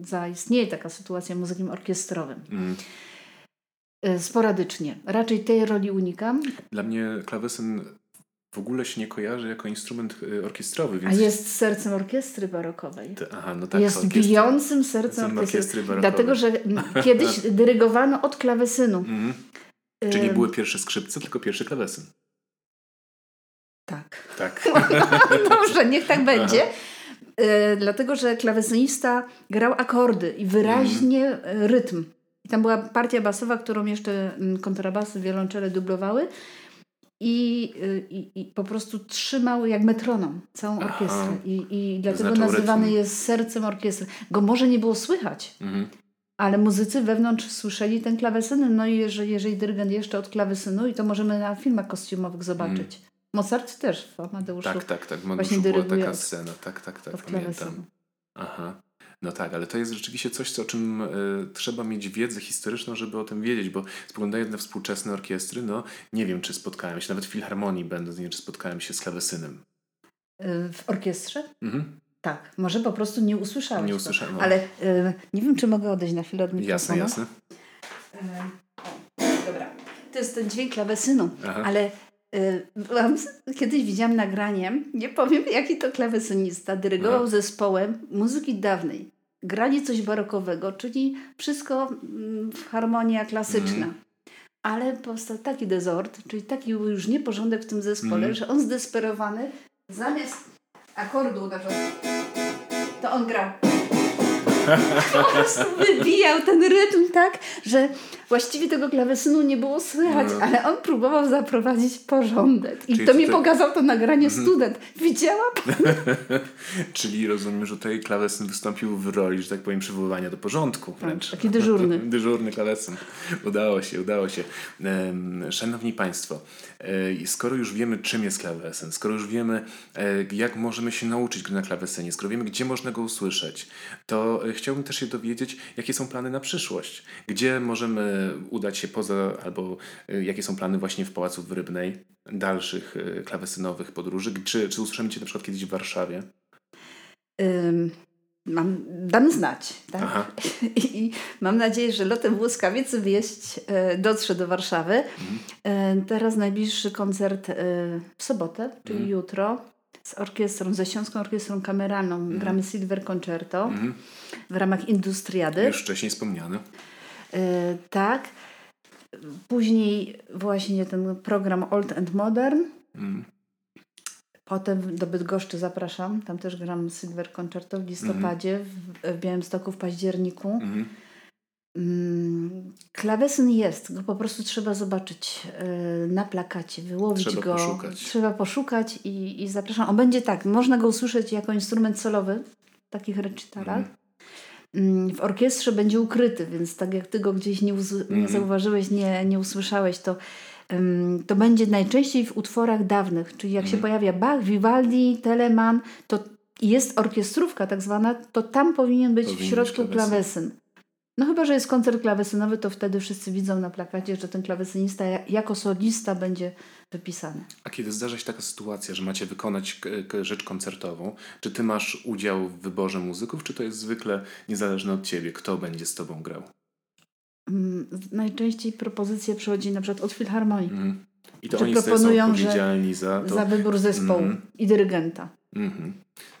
[0.00, 2.40] zaistnieje taka sytuacja muzykiem orkiestrowym.
[2.50, 2.76] Mm.
[4.04, 4.98] E, Sporadycznie.
[5.06, 7.84] Raczej tej roli unikam, Dla mnie klawesyn
[8.54, 11.20] w ogóle się nie kojarzy jako instrument e, orkiestrowy, a więc...
[11.20, 13.14] jest sercem orkiestry barokowej.
[13.14, 13.80] Te- Aha, no tak.
[13.80, 15.58] jest orkiestry- bijącym sercem orkiestry.
[15.58, 16.10] orkiestry barokowej.
[16.10, 16.52] Dlatego, że
[17.04, 18.98] kiedyś dyrygowano od klawesynu.
[18.98, 19.34] Mhm.
[20.10, 22.04] Czyli nie Ym, były pierwsze skrzypce, tylko pierwszy klawesyn.
[23.88, 24.28] Tak.
[24.38, 24.68] Tak.
[25.50, 26.64] Dobrze, niech tak będzie.
[26.64, 26.72] E,
[27.78, 32.04] dlatego, że klawesynista grał akordy i wyraźnie e, rytm.
[32.44, 36.28] I tam była partia basowa, którą jeszcze mm, kontrabasy, wiolonczele dublowały.
[37.22, 40.86] I, y, i, I po prostu trzymał jak metronom całą Aha.
[40.86, 41.36] orkiestrę.
[41.44, 42.96] I, i dlatego nazywany rytm.
[42.96, 44.06] jest sercem orkiestry.
[44.30, 45.86] Go może nie było słychać, Mhm.
[46.38, 48.76] ale muzycy wewnątrz słyszeli ten klawesyn.
[48.76, 53.00] No i jeżeli, jeżeli dyrygent jeszcze od klawesynu, i to możemy na filmach kostiumowych zobaczyć.
[53.34, 54.62] Mozart też w Amadeuszu.
[54.64, 55.18] Tak, tak, tak.
[55.18, 56.52] W Właśnie Maduszu była taka od- scena.
[56.60, 57.16] Tak, tak, tak.
[57.22, 57.84] Pamiętam.
[58.34, 58.80] Aha.
[59.22, 61.06] No tak, ale to jest rzeczywiście coś, co- o czym y,
[61.54, 66.26] trzeba mieć wiedzę historyczną, żeby o tym wiedzieć, bo spoglądając na współczesne orkiestry, no nie
[66.26, 69.62] wiem, czy spotkałem się, nawet w filharmonii będąc, nie wiem, czy spotkałem się z klawesynem.
[70.42, 71.44] Y, W orkiestrze?
[71.62, 72.00] Mhm.
[72.20, 73.84] Tak, może po prostu nie usłyszałeś.
[73.86, 73.96] Nie go.
[73.96, 74.40] usłyszałem, no.
[74.42, 77.26] Ale y, nie wiem, czy mogę odejść na chwilę od Jasne, mikrofonu.
[77.26, 77.26] jasne.
[79.20, 79.70] Y, dobra.
[80.12, 81.62] To jest ten dźwięk klawesynu, Aha.
[81.64, 81.90] ale
[83.58, 87.26] kiedyś widziałam nagranie, nie powiem jaki to klawesynista, dyrygował Aha.
[87.26, 89.10] zespołem muzyki dawnej.
[89.42, 93.86] Grali coś barokowego, czyli wszystko mm, harmonia klasyczna.
[93.86, 93.94] Mhm.
[94.62, 98.34] Ale powstał taki dezort, czyli taki już nieporządek w tym zespole, Mhm.
[98.34, 99.50] że on zdesperowany
[99.88, 100.36] zamiast
[100.94, 101.60] akordu na
[103.02, 103.50] to on grał.
[105.12, 107.88] po prostu wybijał ten rytm tak, że
[108.30, 110.44] właściwie tego klawesynu nie było słychać, No.
[110.46, 112.88] ale on próbował zaprowadzić porządek.
[112.88, 114.42] I Czyli to mi pokazał to nagranie Mhm.
[114.46, 114.78] student.
[114.96, 115.42] Widziała?
[116.92, 121.30] Czyli rozumiem, że tutaj klawesyn wystąpił w roli, że tak powiem, przywoływania do porządku wręcz.
[121.30, 121.98] taki dyżurny.
[122.16, 122.96] dyżurny klawesyn.
[123.44, 124.44] Udało się, udało się.
[125.50, 126.40] Szanowni Państwo,
[127.22, 129.64] e, skoro już wiemy, czym jest klawesyn, skoro już wiemy,
[129.96, 133.66] e, jak możemy się nauczyć gry na klawesynie, skoro wiemy, gdzie można go usłyszeć,
[134.06, 137.02] to e, chciałbym też się dowiedzieć, jakie są plany na przyszłość.
[137.26, 138.19] Gdzie możemy
[138.50, 139.76] udać się poza, albo
[140.08, 144.34] e, jakie są plany właśnie w Pałacu w Rybnej, dalszych e, klawesynowych podróży.
[144.44, 146.22] Czy, czy usłyszymy Cię na przykład kiedyś w Warszawie?
[147.42, 147.90] Ym,
[148.46, 149.74] mam, dam znać.
[149.92, 150.32] Tak?
[150.76, 151.10] I,
[151.40, 154.94] mam nadzieję, że lotem błyskawicy wieść e, dotrze do Warszawy.
[154.94, 155.38] Mhm.
[155.64, 157.54] E, teraz najbliższy koncert e,
[158.18, 159.10] w sobotę, czyli Mhm.
[159.10, 159.60] jutro,
[160.02, 162.38] z orkiestrą, ze Śląską Orkiestrą Kameralną.
[162.38, 163.94] Gramy Silver Concerto Mhm.
[164.50, 165.64] w ramach Industriady.
[165.64, 166.58] Już wcześniej wspomniane.
[167.32, 168.28] E, tak.
[169.48, 172.64] Później właśnie ten program Old and Modern.
[172.94, 173.24] Mm.
[174.44, 176.22] Potem do Bydgoszczy zapraszam.
[176.22, 180.50] Tam też gram Silver Concerto w listopadzie, w, w Białymstoku w październiku.
[180.50, 180.86] Mhm.
[181.76, 185.46] Mm, klawesyn jest, go po prostu trzeba zobaczyć
[186.04, 187.52] y, na plakacie, wyłowić Trzeba go.
[187.52, 188.00] poszukać.
[188.00, 189.88] Trzeba poszukać i, i zapraszam.
[189.88, 192.44] On będzie tak, można go usłyszeć jako instrument solowy
[192.86, 193.78] w takich recitalach.
[193.78, 193.96] Mhm.
[194.74, 198.28] Mm, W orkiestrze będzie ukryty, więc tak jak ty go gdzieś nie, nie Mhm.
[198.28, 200.16] zauważyłeś, nie, nie usłyszałeś, to,
[201.26, 203.36] to będzie najczęściej w utworach dawnych.
[203.36, 203.80] Czyli jak się Mhm.
[203.82, 206.24] pojawia Bach, Vivaldi, Telemann, to
[206.62, 210.50] jest orkiestrówka tak zwana, to tam powinien być Powinien w środku klawesyn.
[211.20, 215.04] No chyba, że jest koncert klawesynowy, to wtedy wszyscy widzą na plakacie, że ten klawesynista
[215.28, 216.52] jako solista będzie
[216.92, 217.44] wypisany.
[217.64, 219.80] A kiedy zdarza się taka sytuacja, że macie wykonać
[220.22, 225.06] rzecz koncertową, czy ty masz udział w wyborze muzyków, czy to jest zwykle niezależne od
[225.06, 226.42] ciebie, kto będzie z tobą grał?
[227.48, 230.70] Mm, najczęściej propozycje przychodzi na przykład od Filharmonii.
[230.70, 231.04] Mm.
[231.42, 233.34] I to oni proponują, są odpowiedzialni za to.
[233.34, 234.40] Za wybór zespołu mm.
[234.58, 235.28] i dyrygenta.
[235.56, 235.92] Mm-hmm.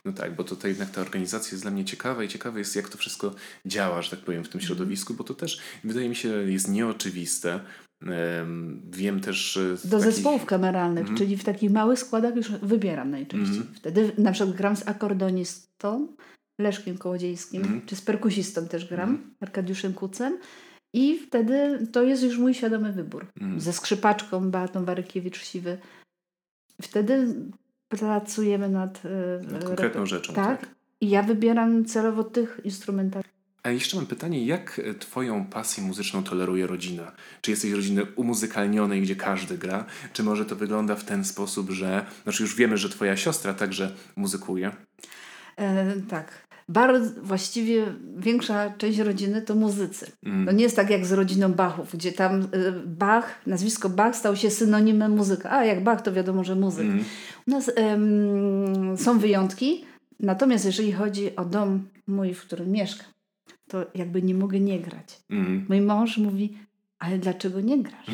[0.04, 2.88] No tak, bo to jednak ta organizacja jest dla mnie ciekawa i ciekawe jest, jak
[2.88, 3.34] to wszystko
[3.66, 7.60] działa, że tak powiem, w tym środowisku, bo to też wydaje mi się jest nieoczywiste.
[8.90, 9.58] Wiem też.
[9.84, 10.12] Do takich...
[10.12, 11.18] zespołów kameralnych, mm-hmm.
[11.18, 13.60] czyli w takich małych składach już wybieram najczęściej.
[13.60, 13.76] Mm-hmm.
[13.76, 16.16] Wtedy na przykład gram z akordonistą,
[16.60, 17.84] Leszkiem Kołodziejskim, mm-hmm.
[17.86, 19.30] czy z perkusistą też gram, mm-hmm.
[19.40, 20.38] Arkadiuszem Kucem.
[20.94, 23.26] I wtedy to jest już mój świadomy wybór.
[23.40, 23.60] Mm.
[23.60, 25.78] Ze skrzypaczką Beatą Warykiewicz-Siwy.
[26.82, 27.34] Wtedy
[27.90, 29.02] pracujemy nad...
[29.04, 30.60] E, nad konkretną rzeczą, tak?
[30.60, 30.70] tak?
[31.00, 33.22] I ja wybieram celowo tych instrumentów.
[33.62, 37.12] A jeszcze mam pytanie, jak e, twoją pasję muzyczną toleruje rodzina?
[37.40, 39.84] Czy jesteś rodziny umuzykalnionej, gdzie każdy gra?
[40.12, 42.06] Czy może to wygląda w ten sposób, że...
[42.22, 44.70] Znaczy już wiemy, że twoja siostra także muzykuje.
[45.56, 50.12] E, tak bardzo, właściwie większa część rodziny to muzycy.
[50.24, 50.46] Mm.
[50.46, 54.36] To nie jest tak jak z rodziną Bachów, gdzie tam y, Bach, nazwisko Bach stał
[54.36, 55.50] się synonimem muzyka.
[55.50, 56.86] A jak Bach, to wiadomo, że muzyk.
[56.86, 57.04] Mm.
[57.48, 59.84] U nas ym, są wyjątki,
[60.20, 63.06] natomiast jeżeli chodzi o dom mój, w którym mieszkam,
[63.68, 65.20] to jakby nie mogę nie grać.
[65.30, 65.66] Mm.
[65.68, 66.58] Mój mąż mówi,
[66.98, 68.06] ale dlaczego nie grasz?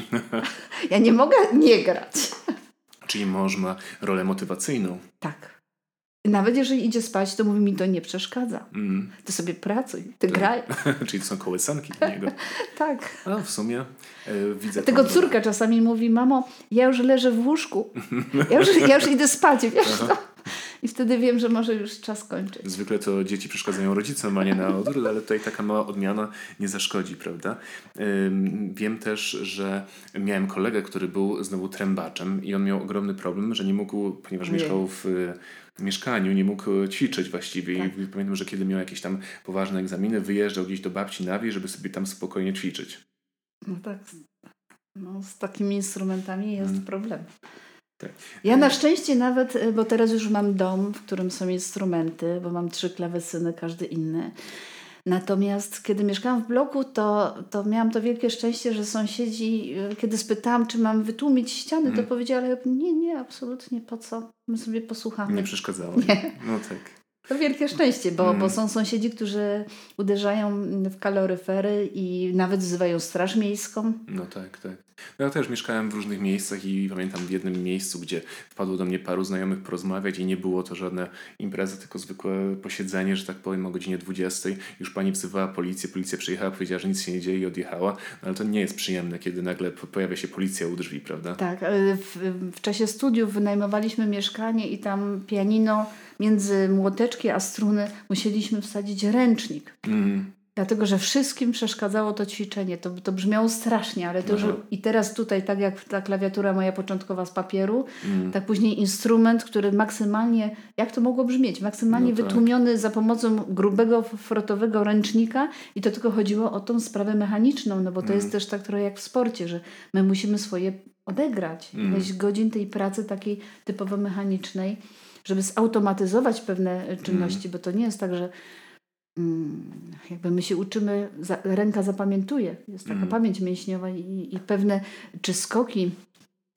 [0.91, 2.31] ja nie mogę nie grać.
[3.07, 4.99] Czyli mąż ma rolę motywacyjną.
[5.19, 5.56] Tak.
[6.29, 8.65] Nawet jeżeli idzie spać, to mówi mi, to nie przeszkadza.
[8.75, 9.11] Mm.
[9.25, 10.39] Ty sobie pracuj, ty tak.
[10.39, 10.63] graj.
[11.07, 12.31] Czyli to są kołysanki do niego.
[12.79, 13.11] tak.
[13.25, 13.85] A w sumie e,
[14.61, 14.83] widzę...
[14.83, 17.91] Tego córka czasami mówi, mamo, ja już leżę w łóżku.
[18.51, 20.17] Ja już, ja już idę spać, wiesz to.
[20.83, 22.71] I wtedy wiem, że może już czas kończyć.
[22.71, 26.69] Zwykle to dzieci przeszkadzają rodzicom, a nie na odwrót, ale tutaj taka mała odmiana nie
[26.69, 27.57] zaszkodzi, prawda?
[28.75, 33.65] Wiem też, że miałem kolegę, który był znowu trębaczem i on miał ogromny problem, że
[33.65, 35.05] nie mógł, ponieważ mieszkał w
[35.79, 37.79] mieszkaniu, nie mógł ćwiczyć właściwie.
[37.79, 37.99] Tak.
[37.99, 41.55] I pamiętam, że kiedy miał jakieś tam poważne egzaminy, wyjeżdżał gdzieś do babci na wieś,
[41.55, 43.01] żeby sobie tam spokojnie ćwiczyć.
[43.67, 43.99] No tak.
[44.97, 46.87] No, z takimi instrumentami jest hmm.
[46.87, 47.25] problem.
[47.99, 48.11] Tak.
[48.45, 52.69] Ja na szczęście nawet, bo teraz już mam dom, w którym są instrumenty, bo mam
[52.69, 54.31] trzy klawesyny, każdy inny.
[55.07, 60.19] Natomiast kiedy mieszkałam w bloku, to, to miałam to wielkie szczęście, że sąsiedzi, e, kiedy
[60.19, 62.07] spytałam, czy mam wytłumić ściany, to hmm.
[62.07, 64.31] powiedzieli, nie, nie, absolutnie, po co?
[64.49, 65.33] My sobie posłuchamy.
[65.33, 65.95] Nie przeszkadzało.
[66.09, 66.33] Nie.
[66.47, 66.79] No tak.
[67.29, 68.41] To wielkie szczęście, bo, mm.
[68.41, 69.65] bo są sąsiedzi, którzy
[69.99, 73.93] uderzają w kaloryfery i nawet wzywają straż miejską.
[74.09, 74.86] No tak, tak.
[75.19, 78.21] No ja też mieszkałem w różnych miejscach i pamiętam w jednym miejscu, gdzie
[78.51, 83.17] wpadło do mnie paru znajomych porozmawiać i nie było to żadne impreza, tylko zwykłe posiedzenie,
[83.17, 84.49] że tak powiem, o godzinie 20.
[84.81, 88.29] Już pani wzywała policję, policja przyjechała, powiedziała, że nic się nie dzieje i odjechała, no
[88.29, 91.35] ale to nie jest przyjemne, kiedy nagle pojawia się policja u drzwi, prawda?
[91.35, 91.61] Tak.
[91.61, 95.87] W, w czasie studiów wynajmowaliśmy mieszkanie i tam pianino
[96.21, 99.73] między młoteczki a struny musieliśmy wsadzić ręcznik.
[99.85, 100.36] Mm.
[100.57, 102.79] Dlatego, że wszystkim przeszkadzało to ćwiczenie.
[102.79, 106.73] To, to brzmiało strasznie, ale to już i teraz tutaj, tak jak ta klawiatura moja
[106.73, 108.33] początkowa z papieru, mm.
[108.33, 112.27] tak później instrument, który maksymalnie, jak to mogło brzmieć, maksymalnie no tak.
[112.27, 117.93] wytłumiony za pomocą grubego frotowego ręcznika i to tylko chodziło o tą sprawę mechaniczną, no
[117.93, 118.17] bo to mm.
[118.19, 119.61] jest też tak trochę jak w sporcie, że
[119.95, 120.73] my musimy swoje
[121.07, 121.71] odegrać.
[121.75, 121.93] Mm.
[121.93, 124.77] Ileś godzin tej pracy takiej typowo mechanicznej
[125.25, 127.53] żeby zautomatyzować pewne czynności, mm.
[127.53, 128.29] bo to nie jest tak, że
[130.11, 133.09] jakby my się uczymy, za, ręka zapamiętuje, jest taka mm.
[133.09, 134.81] pamięć mięśniowa i, i pewne
[135.21, 135.91] czy skoki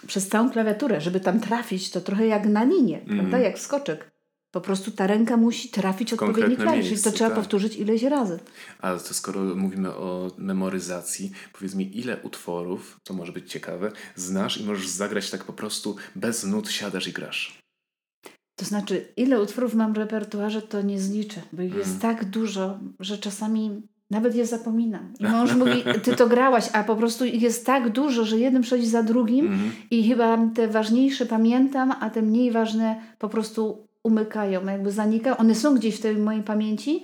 [0.08, 3.20] przez całą klawiaturę, żeby tam trafić, to trochę jak na linie, mm.
[3.20, 4.12] prawda, jak skoczek.
[4.52, 7.40] Po prostu ta ręka musi trafić odpowiedni klawisz i to trzeba tak.
[7.40, 8.40] powtórzyć ileś razy.
[8.80, 14.58] A to skoro mówimy o memoryzacji, powiedz mi, ile utworów, to może być ciekawe, znasz
[14.58, 17.60] i możesz zagrać tak po prostu bez nut, siadasz i grasz?
[18.60, 22.02] To znaczy, ile utworów mam w repertuarze, to nie zliczę, bo ich jest mm.
[22.02, 23.82] tak dużo, że czasami
[24.12, 25.14] nawet je zapominam.
[25.20, 28.62] I mąż mówi, ty to grałaś, a po prostu ich jest tak dużo, że jeden
[28.62, 29.72] przychodzi za drugim mm.
[29.92, 35.38] i chyba te ważniejsze pamiętam, a te mniej ważne po prostu umykają, jakby zanikają.
[35.38, 37.04] One są gdzieś w tej mojej pamięci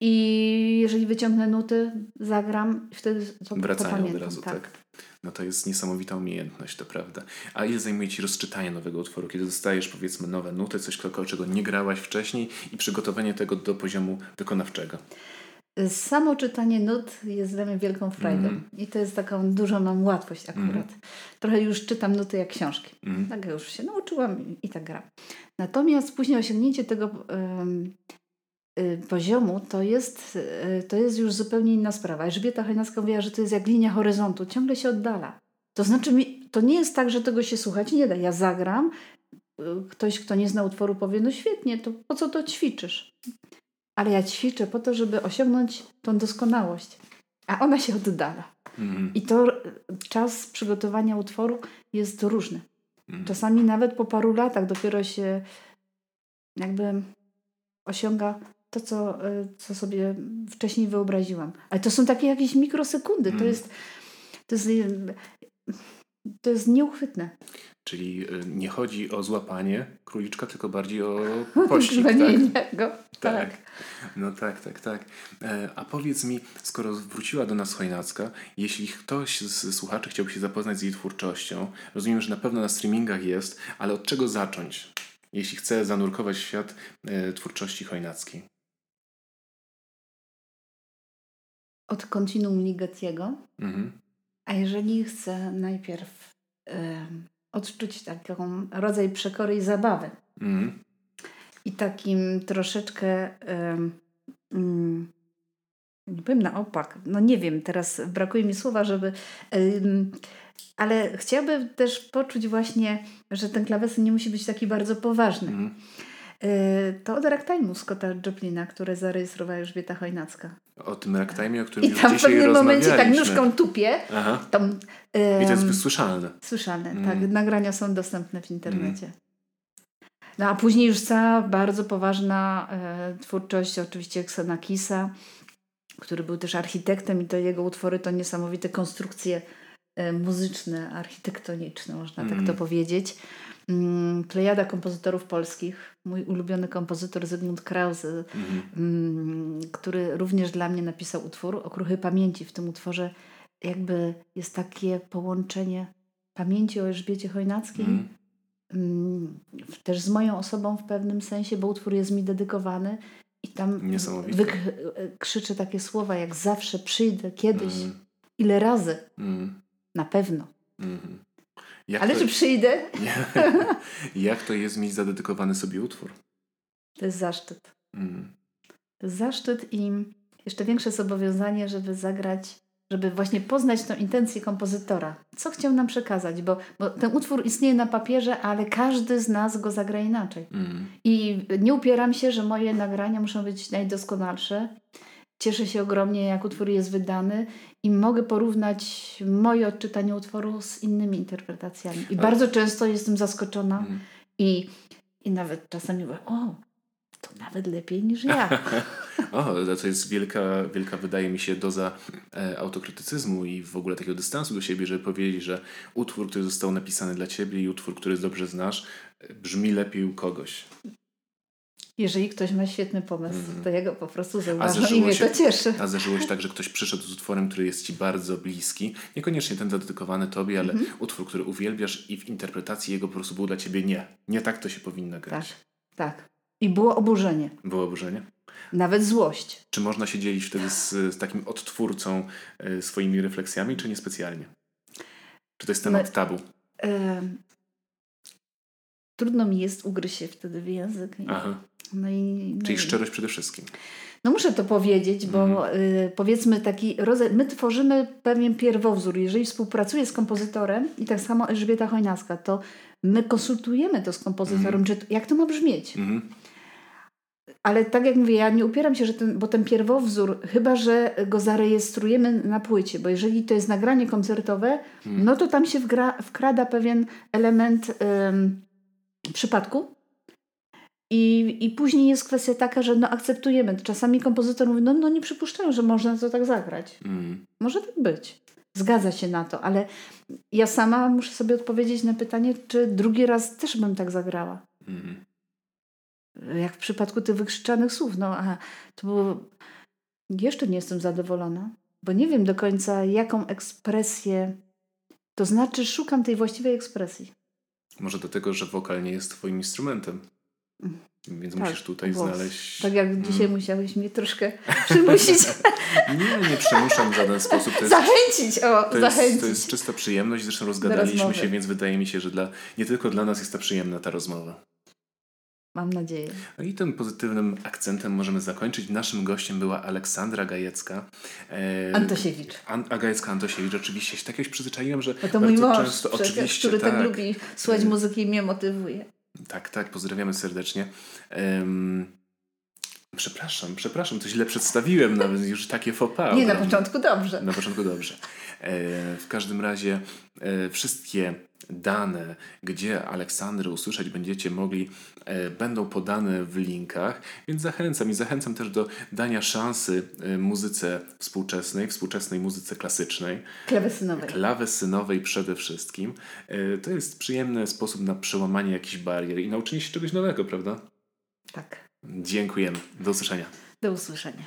[0.00, 4.16] i jeżeli wyciągnę nuty, zagram, wtedy to, Wracają to pamiętam.
[4.16, 4.54] od razu, tak.
[4.54, 4.81] tak.
[5.24, 7.22] No to jest niesamowita umiejętność, to prawda.
[7.54, 11.62] A ile zajmuje Ci rozczytanie nowego utworu, kiedy dostajesz powiedzmy nowe nuty, coś, czego nie
[11.62, 14.98] grałaś wcześniej i przygotowanie tego do poziomu wykonawczego?
[15.88, 18.64] Samo czytanie nut jest dla mnie wielką frajdą mm.
[18.76, 20.68] i to jest taką dużą mam łatwość akurat.
[20.68, 21.00] Mm.
[21.40, 22.94] Trochę już czytam nuty jak książki.
[23.06, 23.28] Mm.
[23.28, 25.02] Tak już się nauczyłam i tak gram.
[25.58, 27.94] Natomiast później osiągnięcie tego um,
[29.08, 32.24] poziomu, to jest, y, to jest już zupełnie inna sprawa.
[32.24, 35.38] Elżbieta Chojnacka mówiła, że to jest jak linia horyzontu, ciągle się oddala.
[35.74, 36.10] To znaczy,
[36.50, 38.14] to nie jest tak, że tego się słuchać nie da.
[38.14, 38.90] Ja zagram,
[39.60, 43.12] y, ktoś, kto nie zna utworu powie, no świetnie, to po co to ćwiczysz?
[43.96, 46.98] Ale ja ćwiczę po to, żeby osiągnąć tą doskonałość.
[47.46, 48.52] A ona się oddala.
[48.78, 49.10] Mhm.
[49.14, 49.72] I to y,
[50.08, 51.58] czas przygotowania utworu
[51.92, 52.60] jest różny.
[53.08, 53.24] Mhm.
[53.24, 55.44] Czasami nawet po paru latach dopiero się
[56.56, 57.02] jakby
[57.84, 58.40] osiąga
[58.72, 60.14] to, co, y, co sobie
[60.50, 61.52] wcześniej wyobraziłam.
[61.70, 63.30] Ale to są takie jakieś mikrosekundy.
[63.30, 63.50] To Mhm.
[63.50, 63.68] jest,
[64.46, 64.68] to jest,
[66.40, 67.30] to jest nieuchwytne.
[67.84, 71.20] Czyli y, nie chodzi o złapanie króliczka, tylko bardziej o
[71.68, 72.04] pościg,
[72.52, 72.76] tak?
[72.76, 72.88] go.
[73.20, 73.50] Tak.
[73.50, 73.50] Tak.
[74.16, 75.04] No tak, tak, tak.
[75.42, 80.40] E, A powiedz mi, skoro wróciła do nas Chojnacka, jeśli ktoś z słuchaczy chciałby się
[80.40, 84.92] zapoznać z jej twórczością, rozumiem, że na pewno na streamingach jest, ale od czego zacząć,
[85.32, 86.74] jeśli chce zanurkować w świat
[87.06, 88.42] e, twórczości chojnackiej?
[91.92, 93.32] Od Continuum Ligetiego.
[93.58, 93.92] Mhm.
[94.44, 96.34] A jeżeli chcę najpierw
[96.64, 100.78] em, odczuć taką rodzaj przekory i zabawy Mhm.
[101.64, 103.92] i takim troszeczkę em,
[104.52, 105.12] mm,
[106.06, 109.12] nie powiem na opak, no nie wiem, teraz brakuje mi słowa, żeby
[110.76, 115.48] ale chciałabym też poczuć właśnie, że ten klawesyn nie musi być taki bardzo poważny.
[115.48, 115.74] Mhm.
[116.44, 120.54] Y, To od Ragtime'u Scotta Joplina, które zarejestrowała Elżbieta Chojnacka.
[120.86, 124.00] O tym ragtime, o którym I już tam w dzisiaj pewnym momencie tak nóżką tupie.
[124.14, 124.38] Aha.
[124.50, 124.70] Tam,
[125.14, 126.30] I to jest em, wysłyszalne.
[126.44, 127.04] Słyszane, Mm.
[127.04, 127.30] tak.
[127.30, 129.10] Nagrania są dostępne w internecie.
[130.38, 135.10] No a później już cała bardzo poważna e, twórczość oczywiście Xenakisa,
[136.00, 139.42] który był też architektem i to jego utwory to niesamowite konstrukcje
[139.96, 142.46] e, muzyczne, architektoniczne, można tak Mm.
[142.46, 143.16] to powiedzieć.
[143.68, 148.62] Mm, Plejada kompozytorów polskich, mój ulubiony kompozytor Zygmunt Krause, Mhm.
[148.76, 152.44] mm, który również dla mnie napisał utwór Okruchy Pamięci.
[152.44, 153.14] W tym utworze
[153.64, 155.86] jakby jest takie połączenie
[156.34, 158.08] pamięci o Elżbiecie Chojnackiej, Mhm.
[158.74, 159.38] mm,
[159.84, 162.98] też z moją osobą w pewnym sensie, bo utwór jest mi dedykowany
[163.44, 163.90] i tam
[165.18, 168.04] krzyczę takie słowa jak zawsze przyjdę, kiedyś, Mhm.
[168.38, 169.60] ile razy, Mhm.
[169.94, 170.46] na pewno.
[171.92, 172.20] Jak Ale to...
[172.20, 172.82] czy przyjdę?
[174.16, 176.12] Jak to jest mieć zadedykowany sobie utwór?
[176.98, 177.72] To jest zaszczyt.
[177.94, 178.32] Mhm.
[178.98, 179.90] To jest zaszczyt i
[180.46, 182.60] jeszcze większe zobowiązanie, żeby zagrać,
[182.92, 185.24] żeby właśnie poznać tą intencję kompozytora.
[185.36, 189.60] Co chciał nam przekazać, bo, bo ten utwór istnieje na papierze, ale każdy z nas
[189.60, 190.46] go zagra inaczej.
[190.52, 190.86] Mhm.
[191.04, 194.68] I nie upieram się, że moje nagrania muszą być najdoskonalsze.
[195.42, 197.46] Cieszę się ogromnie, jak utwór jest wydany
[197.82, 198.82] i mogę porównać
[199.26, 201.98] moje odczytanie utworu z innymi interpretacjami.
[201.98, 204.00] I Ale- bardzo często jestem zaskoczona Mhm.
[204.38, 204.68] i,
[205.24, 206.54] i nawet czasami mówię, o,
[207.20, 208.48] to nawet lepiej niż ja.
[209.32, 210.40] O, to jest wielka,
[210.74, 211.92] wielka, wydaje mi się, doza
[212.36, 215.60] e, autokrytycyzmu i w ogóle takiego dystansu do siebie, żeby powiedzieć, że
[215.94, 218.86] utwór, który został napisany dla ciebie i utwór, który dobrze znasz,
[219.20, 220.64] e, brzmi lepiej u kogoś.
[221.98, 223.64] Jeżeli ktoś ma świetny pomysł, Mhm.
[223.64, 225.74] to ja go po prostu zauważam i mnie się- to cieszy.
[225.78, 229.56] A zdarzyło się tak, że ktoś przyszedł z utworem, który jest ci bardzo bliski, niekoniecznie
[229.56, 230.90] ten dedykowany tobie, ale Mhm.
[230.98, 234.06] utwór, który uwielbiasz i w interpretacji jego po prostu był dla ciebie nie.
[234.28, 235.54] Nie tak to się powinno Tak, grać.
[235.96, 236.28] tak.
[236.60, 238.22] I było oburzenie, Było oburzenie?
[238.72, 239.66] nawet złość.
[239.70, 242.28] Czy można się dzielić wtedy z, z takim odtwórcą
[242.58, 244.44] e, swoimi refleksjami, czy niespecjalnie?
[245.56, 246.36] Czy to jest temat My- tabu?
[246.78, 247.38] Em,
[249.16, 251.16] trudno mi jest ugryźć się wtedy w język.
[251.28, 251.60] Aha.
[251.94, 253.64] No i, no Czyli szczerość przede wszystkim.
[254.24, 255.76] No muszę to powiedzieć, bo Mhm.
[255.80, 259.16] y, powiedzmy taki rodzaj, my tworzymy pewien pierwowzór.
[259.16, 262.60] Jeżeli współpracuję z kompozytorem i tak samo Elżbieta Chojnacka, to
[263.02, 264.84] my konsultujemy to z kompozytorem, Mhm.
[265.00, 265.96] czy, jak to ma brzmieć.
[265.96, 266.22] Mhm.
[267.62, 271.14] Ale tak jak mówię, ja nie upieram się, że ten, bo ten pierwowzór, chyba że
[271.26, 275.24] go zarejestrujemy na płycie, bo jeżeli to jest nagranie koncertowe, Mhm.
[275.24, 277.94] no to tam się wgra, wkrada pewien element
[278.28, 278.62] ym,
[279.32, 279.94] przypadku.
[281.14, 283.76] I, I później jest kwestia taka, że no akceptujemy.
[283.76, 286.98] Czasami kompozytor mówi, no, no nie przypuszczają, że można to tak zagrać.
[287.04, 287.46] Mhm.
[287.60, 288.42] Może tak być.
[288.74, 289.86] Zgadza się na to, ale
[290.52, 294.66] ja sama muszę sobie odpowiedzieć na pytanie, czy drugi raz też bym tak zagrała.
[294.88, 295.24] Mhm.
[296.60, 298.18] Jak w przypadku tych wykrzyczanych słów.
[298.18, 298.58] No a
[298.94, 299.44] to było...
[300.30, 301.70] Jeszcze nie jestem zadowolona,
[302.02, 304.56] bo nie wiem do końca, jaką ekspresję...
[305.34, 307.32] To znaczy szukam tej właściwej ekspresji.
[308.00, 310.20] Może do tego, że wokal nie jest twoim instrumentem.
[311.28, 312.28] Więc Tak, musisz tutaj głos.
[312.36, 312.82] znaleźć...
[312.82, 313.24] Tak jak Mm.
[313.24, 314.52] dzisiaj musiałeś mnie troszkę
[314.90, 315.38] przymusić,
[316.18, 317.74] Nie, nie przymuszam w żaden sposób.
[317.80, 319.30] Jest, zachęcić, o, to, zachęcić.
[319.30, 320.44] jest, to jest czysta przyjemność.
[320.44, 323.58] Zresztą rozgadaliśmy się, więc wydaje mi się, że dla, nie tylko dla nas jest ta
[323.58, 324.64] przyjemna ta rozmowa.
[325.76, 326.28] Mam nadzieję.
[326.58, 328.88] No i tym pozytywnym akcentem możemy zakończyć.
[328.90, 331.04] Naszym gościem była Aleksandra Gajecka.
[331.50, 332.54] E, Antosiewicz.
[332.66, 334.16] An, a Gajecka Antosiewicz, oczywiście.
[334.16, 337.04] Się tak jakoś przyzwyczaiłem, że no to mój mąż, często, przecież, oczywiście, który tak, tak
[337.04, 339.04] lubi słuchać muzyki i mnie motywuje.
[339.48, 340.88] Tak, tak, pozdrawiamy serdecznie.
[341.36, 342.16] Um,
[343.16, 346.34] przepraszam, przepraszam, to źle przedstawiłem, nawet już takie fopa.
[346.34, 347.42] Nie, na początku dobrze.
[347.42, 348.14] Na początku dobrze.
[348.62, 350.00] E, w każdym razie
[350.40, 351.34] e, wszystkie
[351.70, 354.90] dane, gdzie Aleksandry usłyszeć będziecie mogli,
[355.24, 360.08] e, będą podane w linkach, więc zachęcam i zachęcam też do dania szansy
[360.38, 363.42] muzyce współczesnej, współczesnej muzyce klasycznej.
[363.66, 364.28] Klawesynowej.
[364.28, 366.14] Klawesynowej przede wszystkim.
[366.82, 370.80] To jest przyjemny sposób na przełamanie jakichś barier i nauczenie się czegoś nowego, prawda?
[371.52, 371.88] Tak.
[372.04, 372.78] Dziękujemy.
[373.00, 373.44] Do usłyszenia.
[373.82, 374.44] Do usłyszenia.